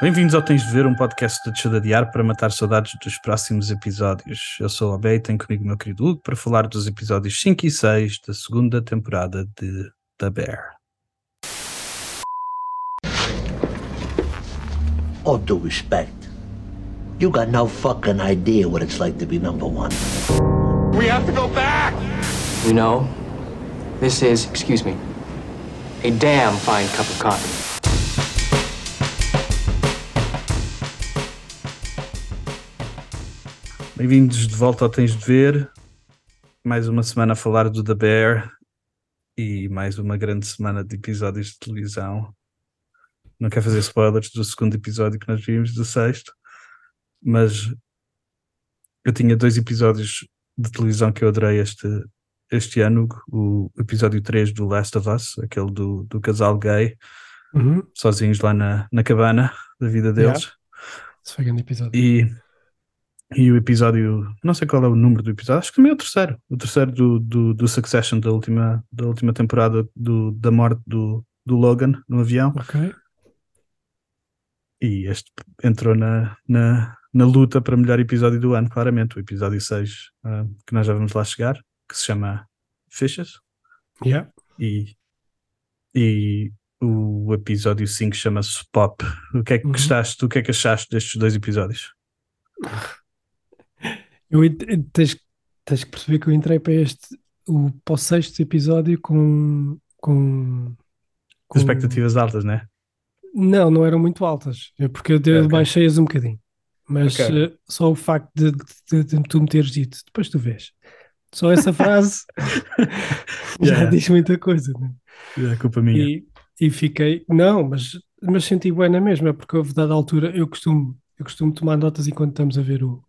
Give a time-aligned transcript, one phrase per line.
[0.00, 3.18] Bem-vindos ao Tens de Ver, um podcast de Deixa de Adiar para matar saudades dos
[3.18, 4.56] próximos episódios.
[4.58, 7.38] Eu sou o Abel e tenho comigo o meu querido Hugo para falar dos episódios
[7.38, 10.70] 5 e 6 da segunda temporada de The Bear.
[15.26, 16.30] All due respect,
[17.18, 19.90] you got no fucking idea what it's like to be number one.
[20.96, 21.94] We have to go back!
[22.64, 23.06] You know,
[24.00, 24.96] this is, excuse me,
[26.02, 27.59] a damn fine cup of coffee.
[34.00, 35.70] Bem-vindos de volta ao Tens de Ver.
[36.64, 38.50] Mais uma semana a falar do The Bear
[39.36, 42.34] e mais uma grande semana de episódios de televisão.
[43.38, 46.32] Não quero fazer spoilers do segundo episódio que nós vimos, do sexto,
[47.22, 47.70] mas
[49.04, 50.26] eu tinha dois episódios
[50.56, 51.86] de televisão que eu adorei este,
[52.50, 53.06] este ano.
[53.30, 56.96] O episódio 3 do Last of Us, aquele do, do casal gay,
[57.52, 57.82] Uhum.
[57.94, 60.50] sozinhos lá na, na cabana da vida deles.
[61.22, 62.00] Esse foi um grande episódio.
[62.00, 62.34] E,
[63.36, 65.94] e o episódio, não sei qual é o número do episódio, acho que também é
[65.94, 66.36] o terceiro.
[66.48, 71.24] O terceiro do, do, do Succession da última, da última temporada do, da morte do,
[71.46, 72.52] do Logan no avião.
[72.56, 72.92] Ok.
[74.82, 75.30] E este
[75.62, 79.16] entrou na, na, na luta para melhor episódio do ano, claramente.
[79.16, 81.54] O episódio 6, ah, que nós já vamos lá chegar,
[81.88, 82.48] que se chama
[82.90, 83.38] Fishes.
[84.04, 84.28] Yeah.
[84.58, 84.96] E,
[85.94, 86.50] e
[86.80, 89.04] o episódio 5 chama-se Pop.
[89.34, 89.72] O que é que Uhum.
[89.72, 90.24] gostaste?
[90.24, 91.94] O que é que achaste destes dois episódios?
[94.30, 95.16] Eu, ent- tens,
[95.64, 97.08] tens que perceber que eu entrei para este,
[97.48, 100.74] o, para o sexto episódio com, com,
[101.48, 102.66] Com expectativas altas, né?
[103.34, 105.48] Não, não eram muito altas, é porque eu dei Ok.
[105.48, 106.38] baixei-as um bocadinho.
[106.88, 107.44] Mas Ok.
[107.44, 108.50] eh, só o facto de,
[108.90, 110.72] de- de tu me teres dito, depois tu vês.
[111.32, 112.22] Só essa frase
[113.62, 113.90] já Yeah.
[113.90, 114.92] diz muita coisa, né?
[115.36, 116.04] É culpa minha.
[116.04, 116.26] E,
[116.60, 120.98] e fiquei, não, mas, mas senti bem na mesma, porque houve dada altura, eu costumo,
[121.18, 123.02] eu costumo tomar notas enquanto estamos a ver o-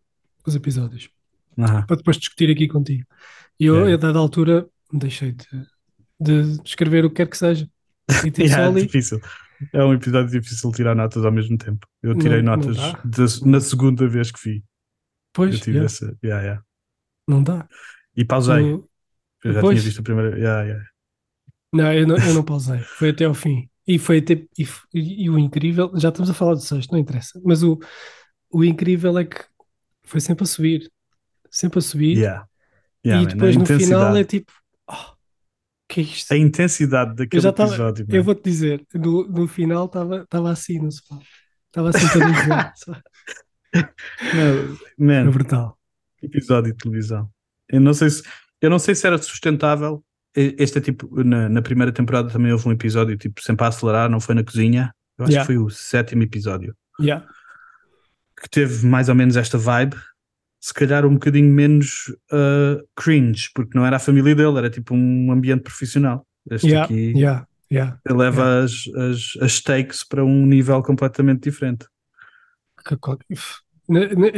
[0.46, 1.10] os episódios,
[1.58, 1.86] Aham.
[1.86, 3.06] para depois discutir aqui contigo.
[3.60, 3.94] E eu, É.
[3.94, 5.46] a dada altura, deixei de,
[6.20, 7.70] de escrever o que quer que seja.
[8.26, 9.22] E tive Yeah, só é difícil.
[9.74, 11.86] É um episódio difícil tirar notas ao mesmo tempo.
[12.02, 13.02] Eu tirei Não- não notas dá.
[13.06, 14.64] de- na segunda vez que vi.
[15.34, 16.18] Pois, eu tive yeah, essa.
[16.24, 16.64] Yeah, yeah.
[17.28, 17.68] não dá.
[18.18, 18.64] E pausei.
[18.64, 18.90] Tu-
[19.44, 19.76] Eu já Pois.
[19.80, 20.38] tinha visto a primeira.
[20.38, 20.86] Yeah, yeah.
[21.74, 22.80] Não, eu não, eu não pausei.
[22.80, 23.70] Foi até ao fim.
[23.88, 24.34] E foi até.
[24.58, 27.40] E- e o incrível, já estamos a falar do sexto, não interessa.
[27.46, 27.80] Mas o,
[28.52, 29.40] o incrível é que
[30.12, 30.92] foi sempre a subir.
[31.50, 32.18] Sempre a subir.
[32.18, 32.46] Yeah.
[33.06, 34.52] Yeah, e man, depois no final é tipo.
[34.88, 35.16] Oh,
[35.90, 36.32] que é isto?
[36.34, 38.06] A intensidade daquele estava- episódio.
[38.10, 38.24] Eu man.
[38.24, 41.18] vou-te dizer, no, no final estava assim no sofá.
[41.68, 42.24] Estava assim todo
[42.76, 43.04] sabe?
[44.34, 44.78] Não,
[45.20, 45.78] É man, brutal.
[46.22, 47.30] episódio de televisão.
[47.70, 48.24] Eu não sei se,
[48.62, 50.04] eu não sei se era sustentável.
[50.36, 54.10] Este é tipo, na, na primeira temporada também houve um episódio tipo sempre a acelerar,
[54.10, 54.94] não foi na cozinha.
[55.18, 55.48] Eu acho Yeah.
[55.48, 56.76] que foi o sétimo episódio.
[57.00, 57.26] Yeah.
[58.42, 59.96] Que teve mais ou menos esta vibe,
[60.60, 64.94] se calhar um bocadinho menos uh, cringe, porque não era a família dele, era tipo
[64.96, 66.26] um ambiente profissional.
[66.50, 66.86] Este Yeah.
[66.86, 67.48] aqui Yeah.
[67.72, 68.00] Yeah.
[68.08, 71.86] eleva as, as, as stakes para um nível completamente diferente.
[72.84, 72.96] Que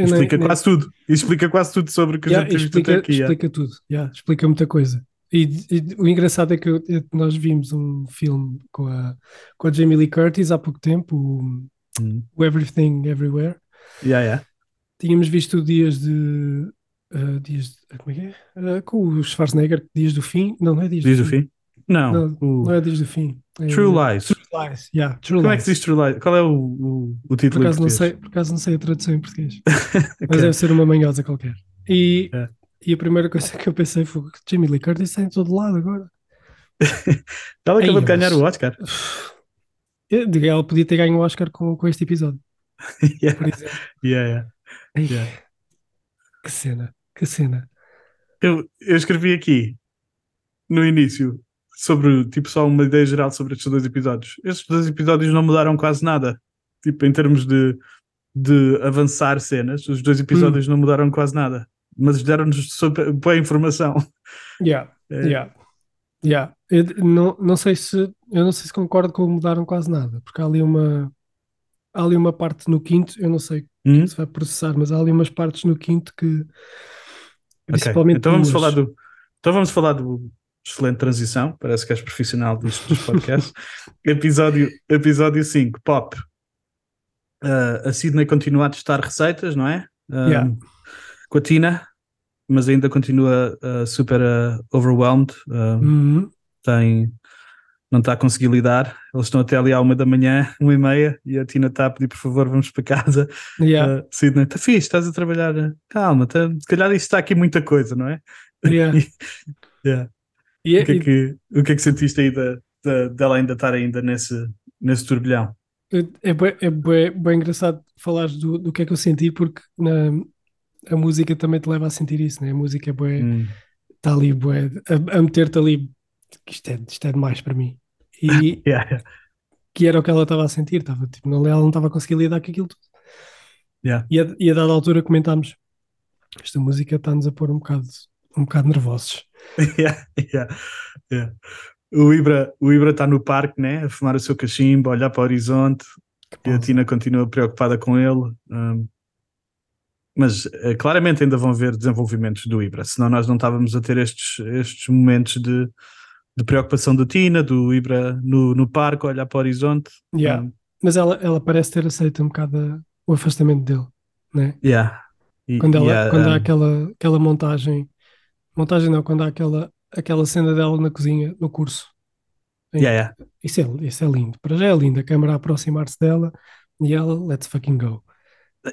[0.03, 0.89] Explica quase tudo.
[1.07, 3.11] Explica quase tudo sobre o que a Yeah, gente explica, aqui.
[3.13, 3.23] yeah.
[3.33, 5.03] explica tudo, yeah, explica muita coisa.
[5.31, 9.15] E, e o engraçado é que eu- nós vimos um filme com a,
[9.57, 11.63] com a Jamie Lee Curtis há pouco tempo, o,
[12.01, 12.23] Hum.
[12.35, 13.55] o Everything Everywhere.
[14.03, 14.45] Yeah, yeah.
[14.99, 16.69] Tínhamos visto dias de.
[17.13, 18.35] ah, dias de- como é que é?
[18.55, 20.55] Ah, com o Schwarzenegger, Dias do Fim.
[20.59, 21.49] Não, não é Dias Diz do o fim?
[21.87, 22.11] Não.
[22.13, 23.39] Não, o não é Dias do Fim.
[23.59, 24.25] É True Lies.
[24.25, 24.39] True
[24.69, 25.63] Lies, yeah, True Como é que Lies.
[25.65, 26.21] se diz True Lies?
[26.23, 28.75] Qual é o, o, o Por título em acaso, não sei, por acaso não sei
[28.75, 29.61] a tradução em português.
[29.93, 30.27] Ok.
[30.29, 31.53] Mas deve ser uma manhosa qualquer.
[31.87, 32.31] E,
[32.85, 35.53] e a primeira coisa que eu pensei foi que Jamie Lee Curtis está em todo
[35.53, 36.09] lado agora.
[37.65, 38.75] Ela acabou Ei, de ganhar mas- o Oscar.
[40.09, 42.39] Eu ela podia ter ganho o Oscar com, com este episódio,
[43.21, 43.37] yeah.
[43.37, 43.77] por exemplo.
[44.03, 44.47] Yeah, yeah.
[44.95, 45.43] Ei, Yeah.
[46.43, 47.69] Que cena, que cena.
[48.41, 49.77] Eu, eu escrevi aqui
[50.69, 51.39] no início
[51.75, 54.35] sobre tipo só uma ideia geral sobre estes dois episódios.
[54.43, 56.39] Estes dois episódios não mudaram quase nada.
[56.83, 57.77] Tipo, em termos de,
[58.35, 61.65] de avançar cenas, os dois episódios não mudaram quase nada.
[61.97, 62.67] Mas deram-nos
[63.15, 63.95] boa informação.
[64.61, 65.53] Yeah, É, yeah,
[66.25, 66.53] yeah.
[66.69, 70.41] Eu não, não sei se eu não sei se concordo com mudaram quase nada, porque
[70.41, 71.11] há ali uma
[71.93, 74.05] há ali uma parte no quinto, eu não sei hum?
[74.05, 76.45] se vai processar, mas há ali umas partes no quinto que
[77.65, 78.93] principalmente Então vamos falar do.
[79.39, 80.31] Então vamos falar do
[80.65, 81.55] excelente transição.
[81.59, 83.53] Parece que és profissional dos, dos podcasts.
[84.03, 86.17] episódio, episódio 5, Pop.
[87.43, 89.85] Ah, a Sidney continua a testar receitas, não é?
[90.11, 90.55] Ah, Yeah.
[91.29, 91.87] Com a Tina,
[92.47, 95.33] mas ainda continua ah, super ah, overwhelmed.
[95.47, 96.29] Uhum.
[96.63, 97.13] tem
[97.93, 98.97] não está a conseguir lidar.
[99.13, 101.85] Eles estão até ali à uma da manhã, uma e meia, e a Tina está
[101.87, 103.29] a pedir, por favor, vamos para casa.
[103.59, 105.53] Yeah, Uh, Sidney, está fixe, estás a trabalhar.
[105.89, 108.19] Calma, tá, se calhar isto está aqui muita coisa, não é?
[108.63, 108.93] yeah.
[109.85, 110.09] Yeah.
[110.65, 113.53] E, O, que é que, o que é que sentiste aí da, da- dela ainda
[113.53, 114.33] estar ainda nesse,
[114.81, 115.55] nesse turbilhão?
[116.23, 119.61] É, bué- é bué- bué engraçado falares do, do que é que eu senti, porque
[119.77, 120.09] na,
[120.89, 122.51] a música também te leva a sentir isso, né?
[122.51, 123.47] A música é bué, Hum.
[123.95, 125.91] está ali, bué, a, a meter-te ali,
[126.47, 127.79] isto é, isto é demais para mim.
[128.23, 129.03] E Yeah,
[129.73, 131.89] que era o que ela estava a sentir, estava, tipo, não, ela não estava a
[131.89, 132.81] conseguir lidar com aquilo tudo.
[133.85, 134.07] yeah.
[134.09, 135.55] E a, e a dada altura comentámos,
[136.41, 137.87] esta música está-nos a pôr um bocado,
[138.37, 139.25] um bocado nervosos.
[139.77, 140.57] Yeah, yeah,
[141.11, 141.33] yeah.
[141.91, 143.83] O Ibra o Ibra está no parque, né?
[143.83, 145.85] A fumar o seu cachimbo, a olhar para o horizonte,
[146.45, 148.33] e a Tina continua preocupada com ele.
[148.49, 148.87] hum.
[150.17, 153.97] mas eh, claramente ainda vão haver desenvolvimentos do Ibra, senão nós não estávamos a ter
[153.97, 155.67] estes, estes momentos de,
[156.37, 159.91] de preocupação da Tina, do Ibra no, no parque, olhar para o horizonte.
[160.13, 160.45] Yeah.
[160.45, 163.87] Hum, Mas ela, ela parece ter aceito um bocado o afastamento dele,
[164.33, 164.57] né?
[164.61, 165.01] yeah.
[165.47, 167.89] E- Quando, ela, a- quando há hum, aquela, aquela montagem,
[168.57, 171.87] montagem não, quando há aquela, aquela cena dela na cozinha, no curso.
[172.73, 173.13] yeah, yeah.
[173.43, 174.39] Isso é, isso é lindo.
[174.41, 176.31] Para já é lindo, a câmera a aproximar-se dela
[176.81, 178.03] e ela, let's fucking go.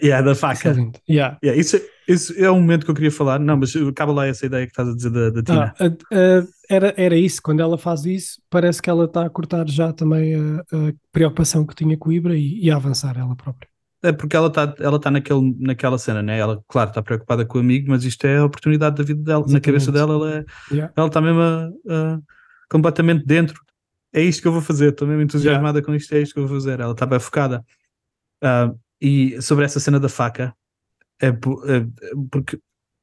[0.03, 0.77] Yeah, da Isso é faca.
[1.09, 1.39] Yeah.
[1.43, 3.41] Yeah, isso, isso é um momento que eu queria falar.
[3.41, 5.75] Não, mas acaba lá essa ideia que estás a dizer da, da Tina.
[5.81, 9.31] Ah, a- a- era, era isso, quando ela faz isso, parece que ela está a
[9.31, 13.19] cortar já também a, a preocupação que tinha com o Ibra e, e a avançar
[13.19, 13.69] ela própria.
[14.03, 16.39] É porque ela está ela tá naquele, naquela cena, né?
[16.39, 19.41] Ela, claro, está preocupada com o amigo, mas isto é a oportunidade da vida dela.
[19.41, 19.65] Na Exatamente.
[19.65, 20.93] cabeça dela, ela é, Yeah.
[20.97, 22.19] ela está mesmo a- a-
[22.71, 23.61] completamente dentro.
[24.13, 24.91] É isto que eu vou fazer.
[24.91, 26.15] Estou mesmo entusiasmada com isto.
[26.15, 26.79] É isto que eu vou fazer.
[26.81, 27.63] Ela está bem focada.
[28.43, 30.55] Ah, e sobre essa cena da faca,
[31.21, 32.59] é, é- é porque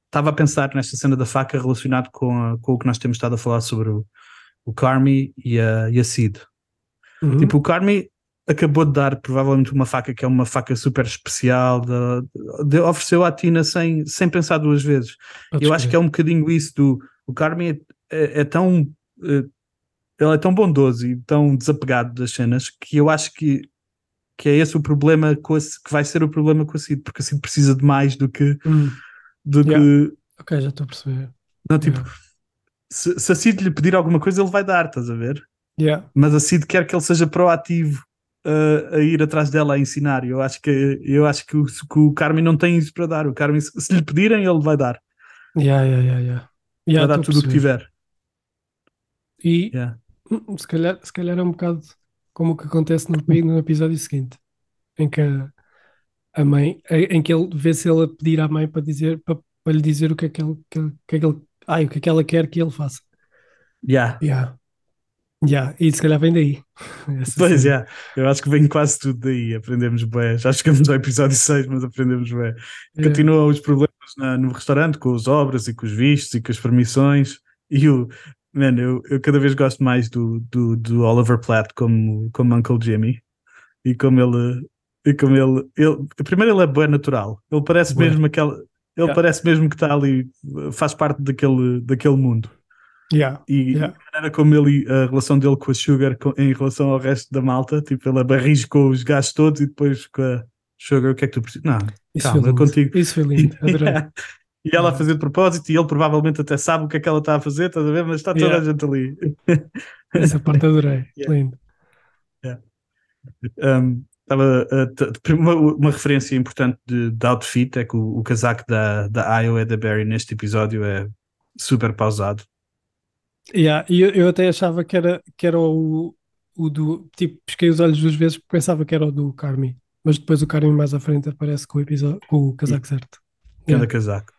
[0.08, 3.18] estava a pensar nesta cena da faca relacionado com, a- com o que nós temos
[3.18, 4.06] estado a falar sobre o,
[4.66, 6.40] o Carmi e a, e a Cid.
[7.22, 7.38] Uhum.
[7.38, 8.10] Tipo, o Carmi
[8.48, 13.26] acabou de dar provavelmente uma faca que é uma faca super especial, de, de- ofereceu
[13.26, 15.16] à Tina sem, sem pensar duas vezes.
[15.62, 17.00] Eu acho que é um bocadinho isso do.
[17.26, 17.80] O Carmi é,
[18.10, 18.88] é- é tão.
[19.24, 19.44] eh,
[20.20, 23.62] ele é tão bondoso e tão desapegado das cenas que eu acho que,
[24.38, 27.02] que é esse o problema com a, que vai ser o problema com a Cid,
[27.02, 28.58] porque a Cid precisa de mais do que.
[28.66, 28.92] Hum,
[29.44, 29.80] Do Yeah.
[29.80, 31.30] que ok, já estou a perceber.
[31.70, 32.14] não, tipo, Yeah.
[32.92, 35.42] se, se a Cid lhe pedir alguma coisa, ele vai dar, estás a ver?
[35.80, 36.10] Yeah.
[36.16, 38.04] mas a Cid quer que ele seja proativo
[38.46, 40.24] uh, a ir atrás dela a ensinar.
[40.26, 43.28] Eu acho que eu acho que o, que o Carmen não tem isso para dar.
[43.28, 45.00] O Carmen, se, lhe pedirem, ele vai dar.
[45.58, 46.50] Yeah, yeah, yeah, yeah.
[46.88, 47.88] Yeah, vai dar tudo o que tiver.
[49.44, 49.98] E Yeah.
[50.32, 51.82] hum, se calhar, se calhar é um bocado
[52.38, 54.38] como o que acontece no, no episódio seguinte,
[55.00, 55.52] em que a,
[56.36, 59.40] a mãe, em que ele vê se ele a pedir à mãe para dizer para,
[59.64, 61.90] para lhe dizer o que é que ele, que, que é que ele, ai, o
[61.90, 63.02] que é que ela quer que ele faça.
[63.88, 64.20] Yeah.
[64.22, 64.56] Yeah.
[65.44, 65.76] Yeah.
[65.80, 66.62] E se calhar vem daí.
[67.22, 67.88] Essa Pois cena.
[68.16, 69.56] é, eu acho que vem quase tudo daí.
[69.56, 70.38] Aprendemos bem.
[70.38, 72.54] Já chegamos ao episódio 6, mas aprendemos bem.
[72.96, 73.10] Yeah.
[73.10, 76.52] Continuam os problemas na- no restaurante com as obras e com os vistos e com
[76.52, 77.40] as permissões.
[77.70, 78.08] E o
[78.58, 82.78] mano, eu, eu cada vez gosto mais do, do, do Oliver Platt como, como Uncle
[82.82, 83.22] Jimmy
[83.86, 84.66] e como ele.
[85.06, 88.66] E como ele, ele primeiro ele é bem natural, ele parece mesmo aquela, ele
[89.00, 89.14] Yeah.
[89.14, 90.28] parece mesmo que está ali,
[90.74, 92.50] faz parte daquele, daquele mundo.
[93.14, 93.42] Yeah.
[93.48, 93.96] E Yeah.
[93.96, 97.32] a maneira como ele, a relação dele com a Sugar co- em relação ao resto
[97.32, 100.44] da malta, tipo, ele barrige com os gajos todos e depois com a
[100.80, 101.64] Sugar, o que é que tu precisas?
[101.64, 101.78] Não,
[102.16, 102.66] Isso calma, foi lindo.
[102.66, 102.98] contigo.
[102.98, 103.56] Isso foi lindo.
[103.62, 103.94] Adorei.
[104.72, 107.08] E ela a fazer de propósito, e ele provavelmente até sabe o que é que
[107.08, 108.06] ela está a fazer, estás a ver?
[108.06, 108.62] Mas está toda Yeah.
[108.62, 109.18] a gente ali.
[110.14, 111.06] Essa parte adorei.
[111.18, 111.34] Yeah.
[111.34, 111.58] Lindo.
[113.60, 118.64] Um, estava, uh, uma, uma referência importante de, de outfit é que o, o casaco
[118.68, 121.08] da, da Io e da Barry neste episódio é
[121.58, 122.44] super pausado.
[123.56, 126.14] Yeah, e eu, eu até achava que era, que era o,
[126.56, 127.10] o do.
[127.16, 129.78] Tipo, pisquei os olhos duas vezes porque pensava que era o do Carmi.
[130.04, 133.20] Mas depois o Carmi mais à frente aparece com o, episódio, com o casaco certo.
[133.66, 133.88] Cada Yeah.
[133.88, 134.34] casaco,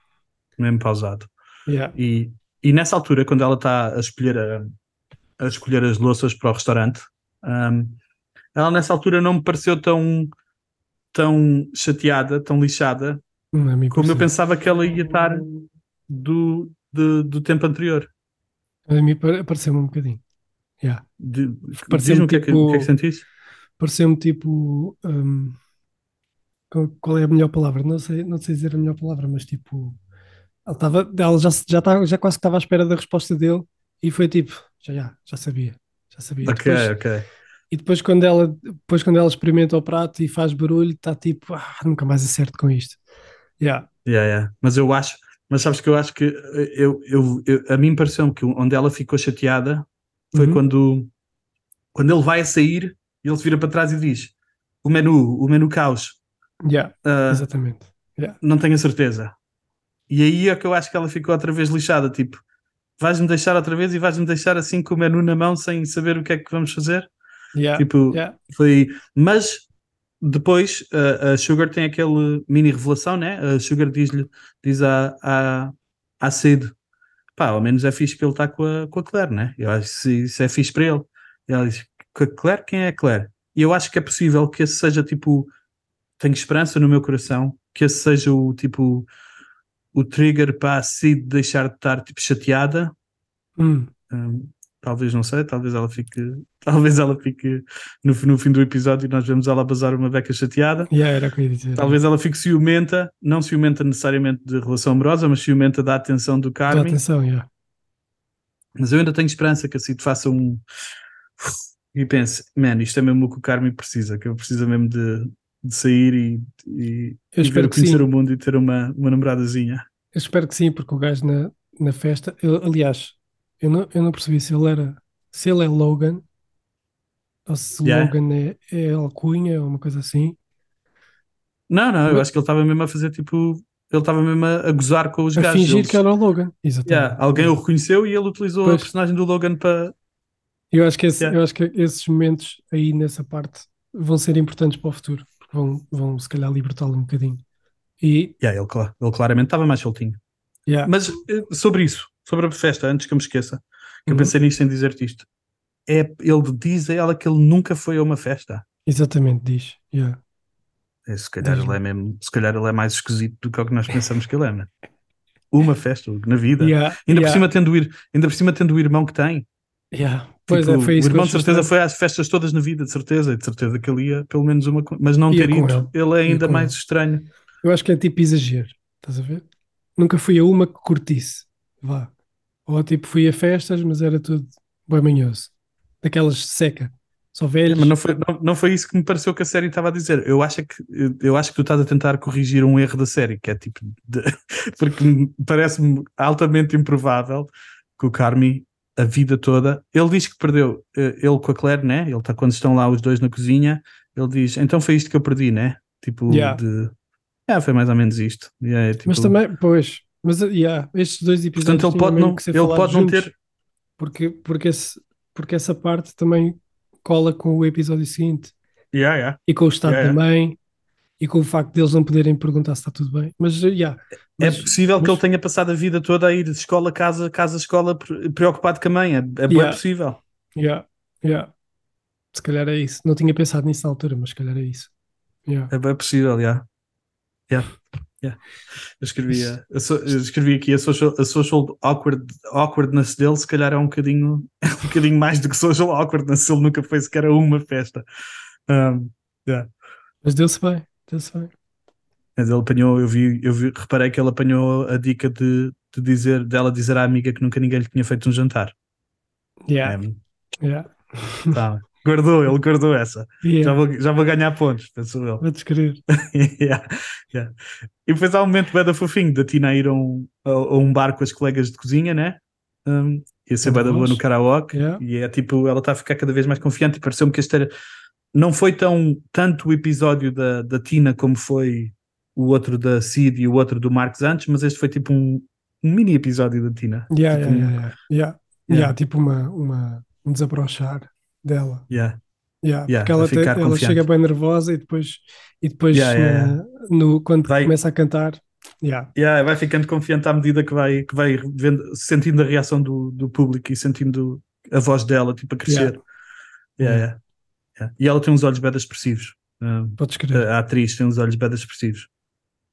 [0.58, 1.26] mesmo pausado.
[1.66, 1.92] Yeah.
[1.96, 2.30] E,
[2.62, 4.64] e nessa altura, quando ela está a escolher, a,
[5.44, 7.00] a escolher as louças para o restaurante,
[7.44, 7.88] um,
[8.54, 10.28] ela nessa altura não me pareceu tão,
[11.12, 13.22] tão chateada, tão lixada,
[13.52, 15.38] mim como eu pensava que ela ia estar
[16.08, 18.08] do, do, do tempo anterior.
[18.88, 20.20] A mim pare- pareceu-me um bocadinho.
[20.82, 21.04] Yeah.
[21.18, 21.54] De-
[21.88, 23.26] Pareceu-me Diz-me o que, é que, tipo- o que é que sentiste?
[23.76, 24.96] Pareceu-me tipo.
[26.70, 27.82] qual, qual é a melhor palavra?
[27.82, 29.94] Não sei, não sei dizer a melhor palavra, mas tipo.
[30.80, 33.62] Ela, ela já, já, tá, já quase que estava à espera da resposta dele
[34.02, 34.52] e foi tipo.
[34.84, 35.74] Já, já, já sabia.
[36.14, 36.50] Já sabia.
[36.50, 37.22] Ok, Depois- ok.
[37.70, 41.52] E depois quando ela, depois quando ela experimenta o prato e faz barulho, está tipo,
[41.54, 42.96] ah, nunca mais acerto com isto.
[43.60, 43.88] Yeah.
[44.06, 44.52] Yeah, yeah.
[44.62, 45.16] Mas eu acho,
[45.50, 48.74] mas sabes que eu acho que eh, eu, eu, eu- a mim pareceu-me que onde
[48.74, 49.86] ela ficou chateada
[50.34, 50.52] foi Uhum.
[50.54, 51.08] quando,
[51.92, 54.30] quando ele vai a sair, ele se vira para trás e diz:
[54.82, 56.14] O menu, o menu caos,
[56.66, 57.80] Yeah, ah, exatamente.
[58.18, 58.38] Yeah.
[58.42, 59.34] não tenho a certeza.
[60.10, 62.38] E aí é que eu acho que ela ficou outra vez lixada: tipo,
[63.00, 66.16] vais-me deixar outra vez e vais-me deixar assim com o menu na mão sem saber
[66.18, 67.08] o que é que vamos fazer.
[67.56, 68.36] Yeah, Tipo, yeah.
[68.54, 68.88] foi.
[69.14, 69.66] Mas
[70.20, 73.38] depois a, a Sugar tem aquele mini revelação, né?
[73.38, 74.26] A Sugar diz-lhe,
[74.64, 75.72] diz à, à,
[76.20, 76.70] à Sid,
[77.36, 79.54] pá, ao menos é fixe que ele está com a, com a Claire, né?
[79.56, 81.00] Eu acho que isso- é fixe para ele.
[81.48, 82.64] E ela diz, com a Claire?
[82.66, 83.28] Quem é a Claire?
[83.56, 85.46] E eu acho que é possível que esse seja tipo.
[86.18, 89.06] Tenho esperança no meu coração que esse seja o tipo.
[89.98, 92.92] O trigger para a Sid deixar de estar tipo chateada
[93.58, 94.48] Hum, Hum,
[94.80, 96.20] talvez não sei, talvez ela fique,
[96.64, 97.62] talvez ela fique
[98.02, 100.88] no, no fim do episódio e nós vemos ela bazar uma beca chateada.
[100.92, 101.74] yeah, era que dizer.
[101.74, 106.52] Talvez ela fique ciumenta, não ciumenta necessariamente de relação amorosa, mas ciumenta da atenção do
[106.52, 106.86] Carmen.
[106.86, 107.48] atenção, yeah.
[108.78, 110.58] Mas eu ainda tenho esperança que a Cid faça um
[111.94, 114.88] e pense, man, isto é mesmo o que o Carmen precisa, que eu preciso mesmo
[114.88, 115.28] de,
[115.64, 118.04] de sair e, e, Eu e espero ver conhecer sim.
[118.04, 119.84] o mundo e ter uma, uma namoradazinha.
[120.14, 123.12] Eu espero que sim, porque o gajo na, na festa, eu- aliás,
[123.60, 124.96] eu não, eu não percebi se ele era,
[125.30, 126.22] se ele é Logan
[127.46, 128.04] ou se Yeah.
[128.12, 130.36] Logan é, é alcunha ou uma coisa assim.
[131.68, 133.52] Não, não, eu Mas- acho que ele estava mesmo a fazer tipo,
[133.90, 135.60] ele estava mesmo a, a gozar com os A gajos.
[135.60, 136.50] fingir Eles- que era o Logan.
[136.62, 136.92] Exatamente.
[136.92, 138.76] Yeah, alguém o reconheceu e ele utilizou Pois.
[138.76, 139.94] a personagem do Logan para.
[140.72, 141.38] Eu acho que, esse- Yeah.
[141.38, 143.62] eu acho que esses momentos aí nessa parte
[143.92, 147.38] vão ser importantes para o futuro, porque vão, vão se calhar libertá-lo um bocadinho.
[148.02, 148.68] E Yeah, ele,
[149.00, 150.12] ele claramente estava mais soltinho.
[150.68, 153.62] yeah, Mas eh, sobre isso, sobre a festa, antes que eu me esqueça,
[154.06, 154.18] que eu Uhum.
[154.18, 155.26] pensei nisto em dizer-te isto.
[155.88, 158.64] É, ele diz a ela que ele nunca foi a uma festa.
[158.86, 159.76] exatamente diz.
[159.92, 160.22] Yeah.
[161.06, 161.74] É, se calhar Diz-me.
[161.74, 164.26] ele é mesmo, se calhar ele é mais esquisito do que o que nós pensamos
[164.26, 164.66] que ele é, né?
[165.50, 166.64] Uma festa na vida.
[166.64, 167.72] Yeah, Ainda, yeah, por cima tendo
[168.14, 169.46] ainda por cima tendo o irmão que tem.
[169.92, 170.28] yeah.
[170.46, 172.60] Pois Tipo, é, foi isso o eu irmão de certeza foi às festas todas na
[172.60, 175.46] vida, de certeza, e de certeza que ele ia pelo menos uma, mas não Ia
[175.46, 175.88] ter ido, ele.
[175.94, 177.22] ele é ainda mais estranho.
[177.64, 178.68] Eu acho que é tipo exagero,
[179.00, 179.42] estás a ver?
[179.96, 181.44] Nunca fui a uma que curtisse,
[181.82, 182.10] vá.
[182.66, 184.46] Ou tipo fui a festas, mas era tudo
[184.86, 185.50] bem manhoso.
[186.02, 186.92] Daquelas seca,
[187.32, 187.78] só velhos.
[187.78, 189.90] Mas não foi, não, não foi isso que me pareceu que a série estava a
[189.90, 190.26] dizer.
[190.26, 190.84] Eu acho é que,
[191.20, 193.80] eu acho que tu estás a tentar corrigir um erro da série, que é tipo.
[194.06, 194.22] de-
[194.78, 197.46] porque me- parece-me altamente improvável
[197.98, 198.64] que o Carmi,
[198.96, 199.84] a vida toda.
[199.92, 202.02] Ele diz que perdeu, eh, ele com a Claire, né?
[202.02, 203.82] Ele está quando estão lá os dois na cozinha.
[204.16, 205.76] Ele diz: Então foi isto que eu perdi, né?
[206.04, 206.56] Tipo, Yeah.
[206.56, 206.90] de.
[207.48, 208.50] Ah, foi mais ou menos isto.
[208.60, 212.34] E é, tipo, Mas também, pois, mas yeah, estes dois episódios Portanto, ele pode não,
[212.36, 213.34] que ele pode não ter.
[213.96, 215.00] porque, porque, esse,
[215.34, 216.54] porque essa parte também
[217.02, 218.52] cola com o episódio seguinte
[218.94, 219.38] Yeah, yeah.
[219.46, 220.58] e com o estado Yeah, da mãe
[221.20, 223.32] e com o facto deles não poderem perguntar se está tudo bem.
[223.38, 223.98] Mas, yeah,
[224.40, 226.92] É mas- possível que mas- ele tenha passado a vida toda a ir de escola,
[226.92, 229.14] casa, casa, escola, pre- preocupado com a mãe.
[229.14, 229.72] É, é bem Yeah.
[229.72, 230.16] possível.
[230.56, 230.86] Yeah,
[231.24, 231.52] yeah.
[232.34, 233.00] Se calhar é isso.
[233.04, 234.90] Não tinha pensado nisso na altura, mas se calhar é isso.
[235.46, 235.68] Yeah.
[235.74, 236.64] É bem possível, já.
[237.50, 237.68] Yeah.
[238.22, 238.40] Yeah.
[239.00, 239.40] Eu, escrevi,
[239.70, 243.76] eu, so- eu escrevi aqui a social, a social awkward, awkwardness dele, se calhar é
[243.76, 247.60] um bocadinho, um bocadinho mais do que social awkwardness, ele nunca foi sequer a uma
[247.60, 248.04] festa.
[248.68, 249.08] Um,
[250.22, 251.48] Mas deu-se bem, deu-se bem.
[252.36, 256.02] mas ele apanhou, eu vi, eu vi, reparei que ele apanhou a dica de, de
[256.02, 258.74] dizer, dela dizer à amiga que nunca ninguém lhe tinha feito um jantar.
[259.68, 259.94] Yeah,
[260.60, 260.90] É, yeah.
[261.54, 261.80] tá.
[262.08, 263.26] Guardou, ele guardou essa.
[263.42, 263.72] Já yeah.
[263.74, 265.38] vou, já vou ganhar pontos, penso eu.
[265.38, 265.94] Vou descrever.
[266.60, 266.86] Yeah,
[267.34, 267.52] yeah.
[268.06, 270.78] E depois há um momento bem da fofinho da Tina ir a um, a, a
[270.78, 272.36] um bar com as colegas de cozinha, né?
[272.86, 274.98] Um, ia ser bem da boa no karaoke Yeah.
[275.04, 277.54] e é tipo, ela está a ficar cada vez mais confiante e pareceu-me que este
[277.54, 277.68] era,
[278.34, 281.92] não foi tão tanto o episódio da, da Tina como foi
[282.34, 285.42] o outro da Cid e o outro do Marcos antes, mas este foi tipo um,
[285.82, 287.06] um mini episódio da Tina.
[287.16, 287.96] Yeah, Tipo, yeah, yeah, yeah.
[288.10, 288.38] Yeah.
[288.70, 288.80] Yeah.
[288.80, 291.10] Yeah, tipo uma, uma, um desabrochar
[291.44, 291.84] dela.
[291.90, 292.18] yeah.
[292.64, 293.86] Yeah, Yeah, porque ela, te- ela confiante.
[293.86, 295.18] chega bem nervosa e depois,
[295.62, 298.36] e depois Yeah, yeah, no, quando Vai- começa a cantar,
[298.82, 302.82] yeah, Yeah, vai ficando confiante à medida que vai, que vai vendo, sentindo a reação
[302.82, 304.42] do, do público e sentindo
[304.72, 306.00] a voz dela tipo a crescer.
[306.80, 307.20] Yeah.
[307.98, 309.34] E ela tem uns olhos bem expressivos.
[309.96, 310.48] Podes crer.
[310.48, 312.08] a, atriz tem uns olhos bem expressivos.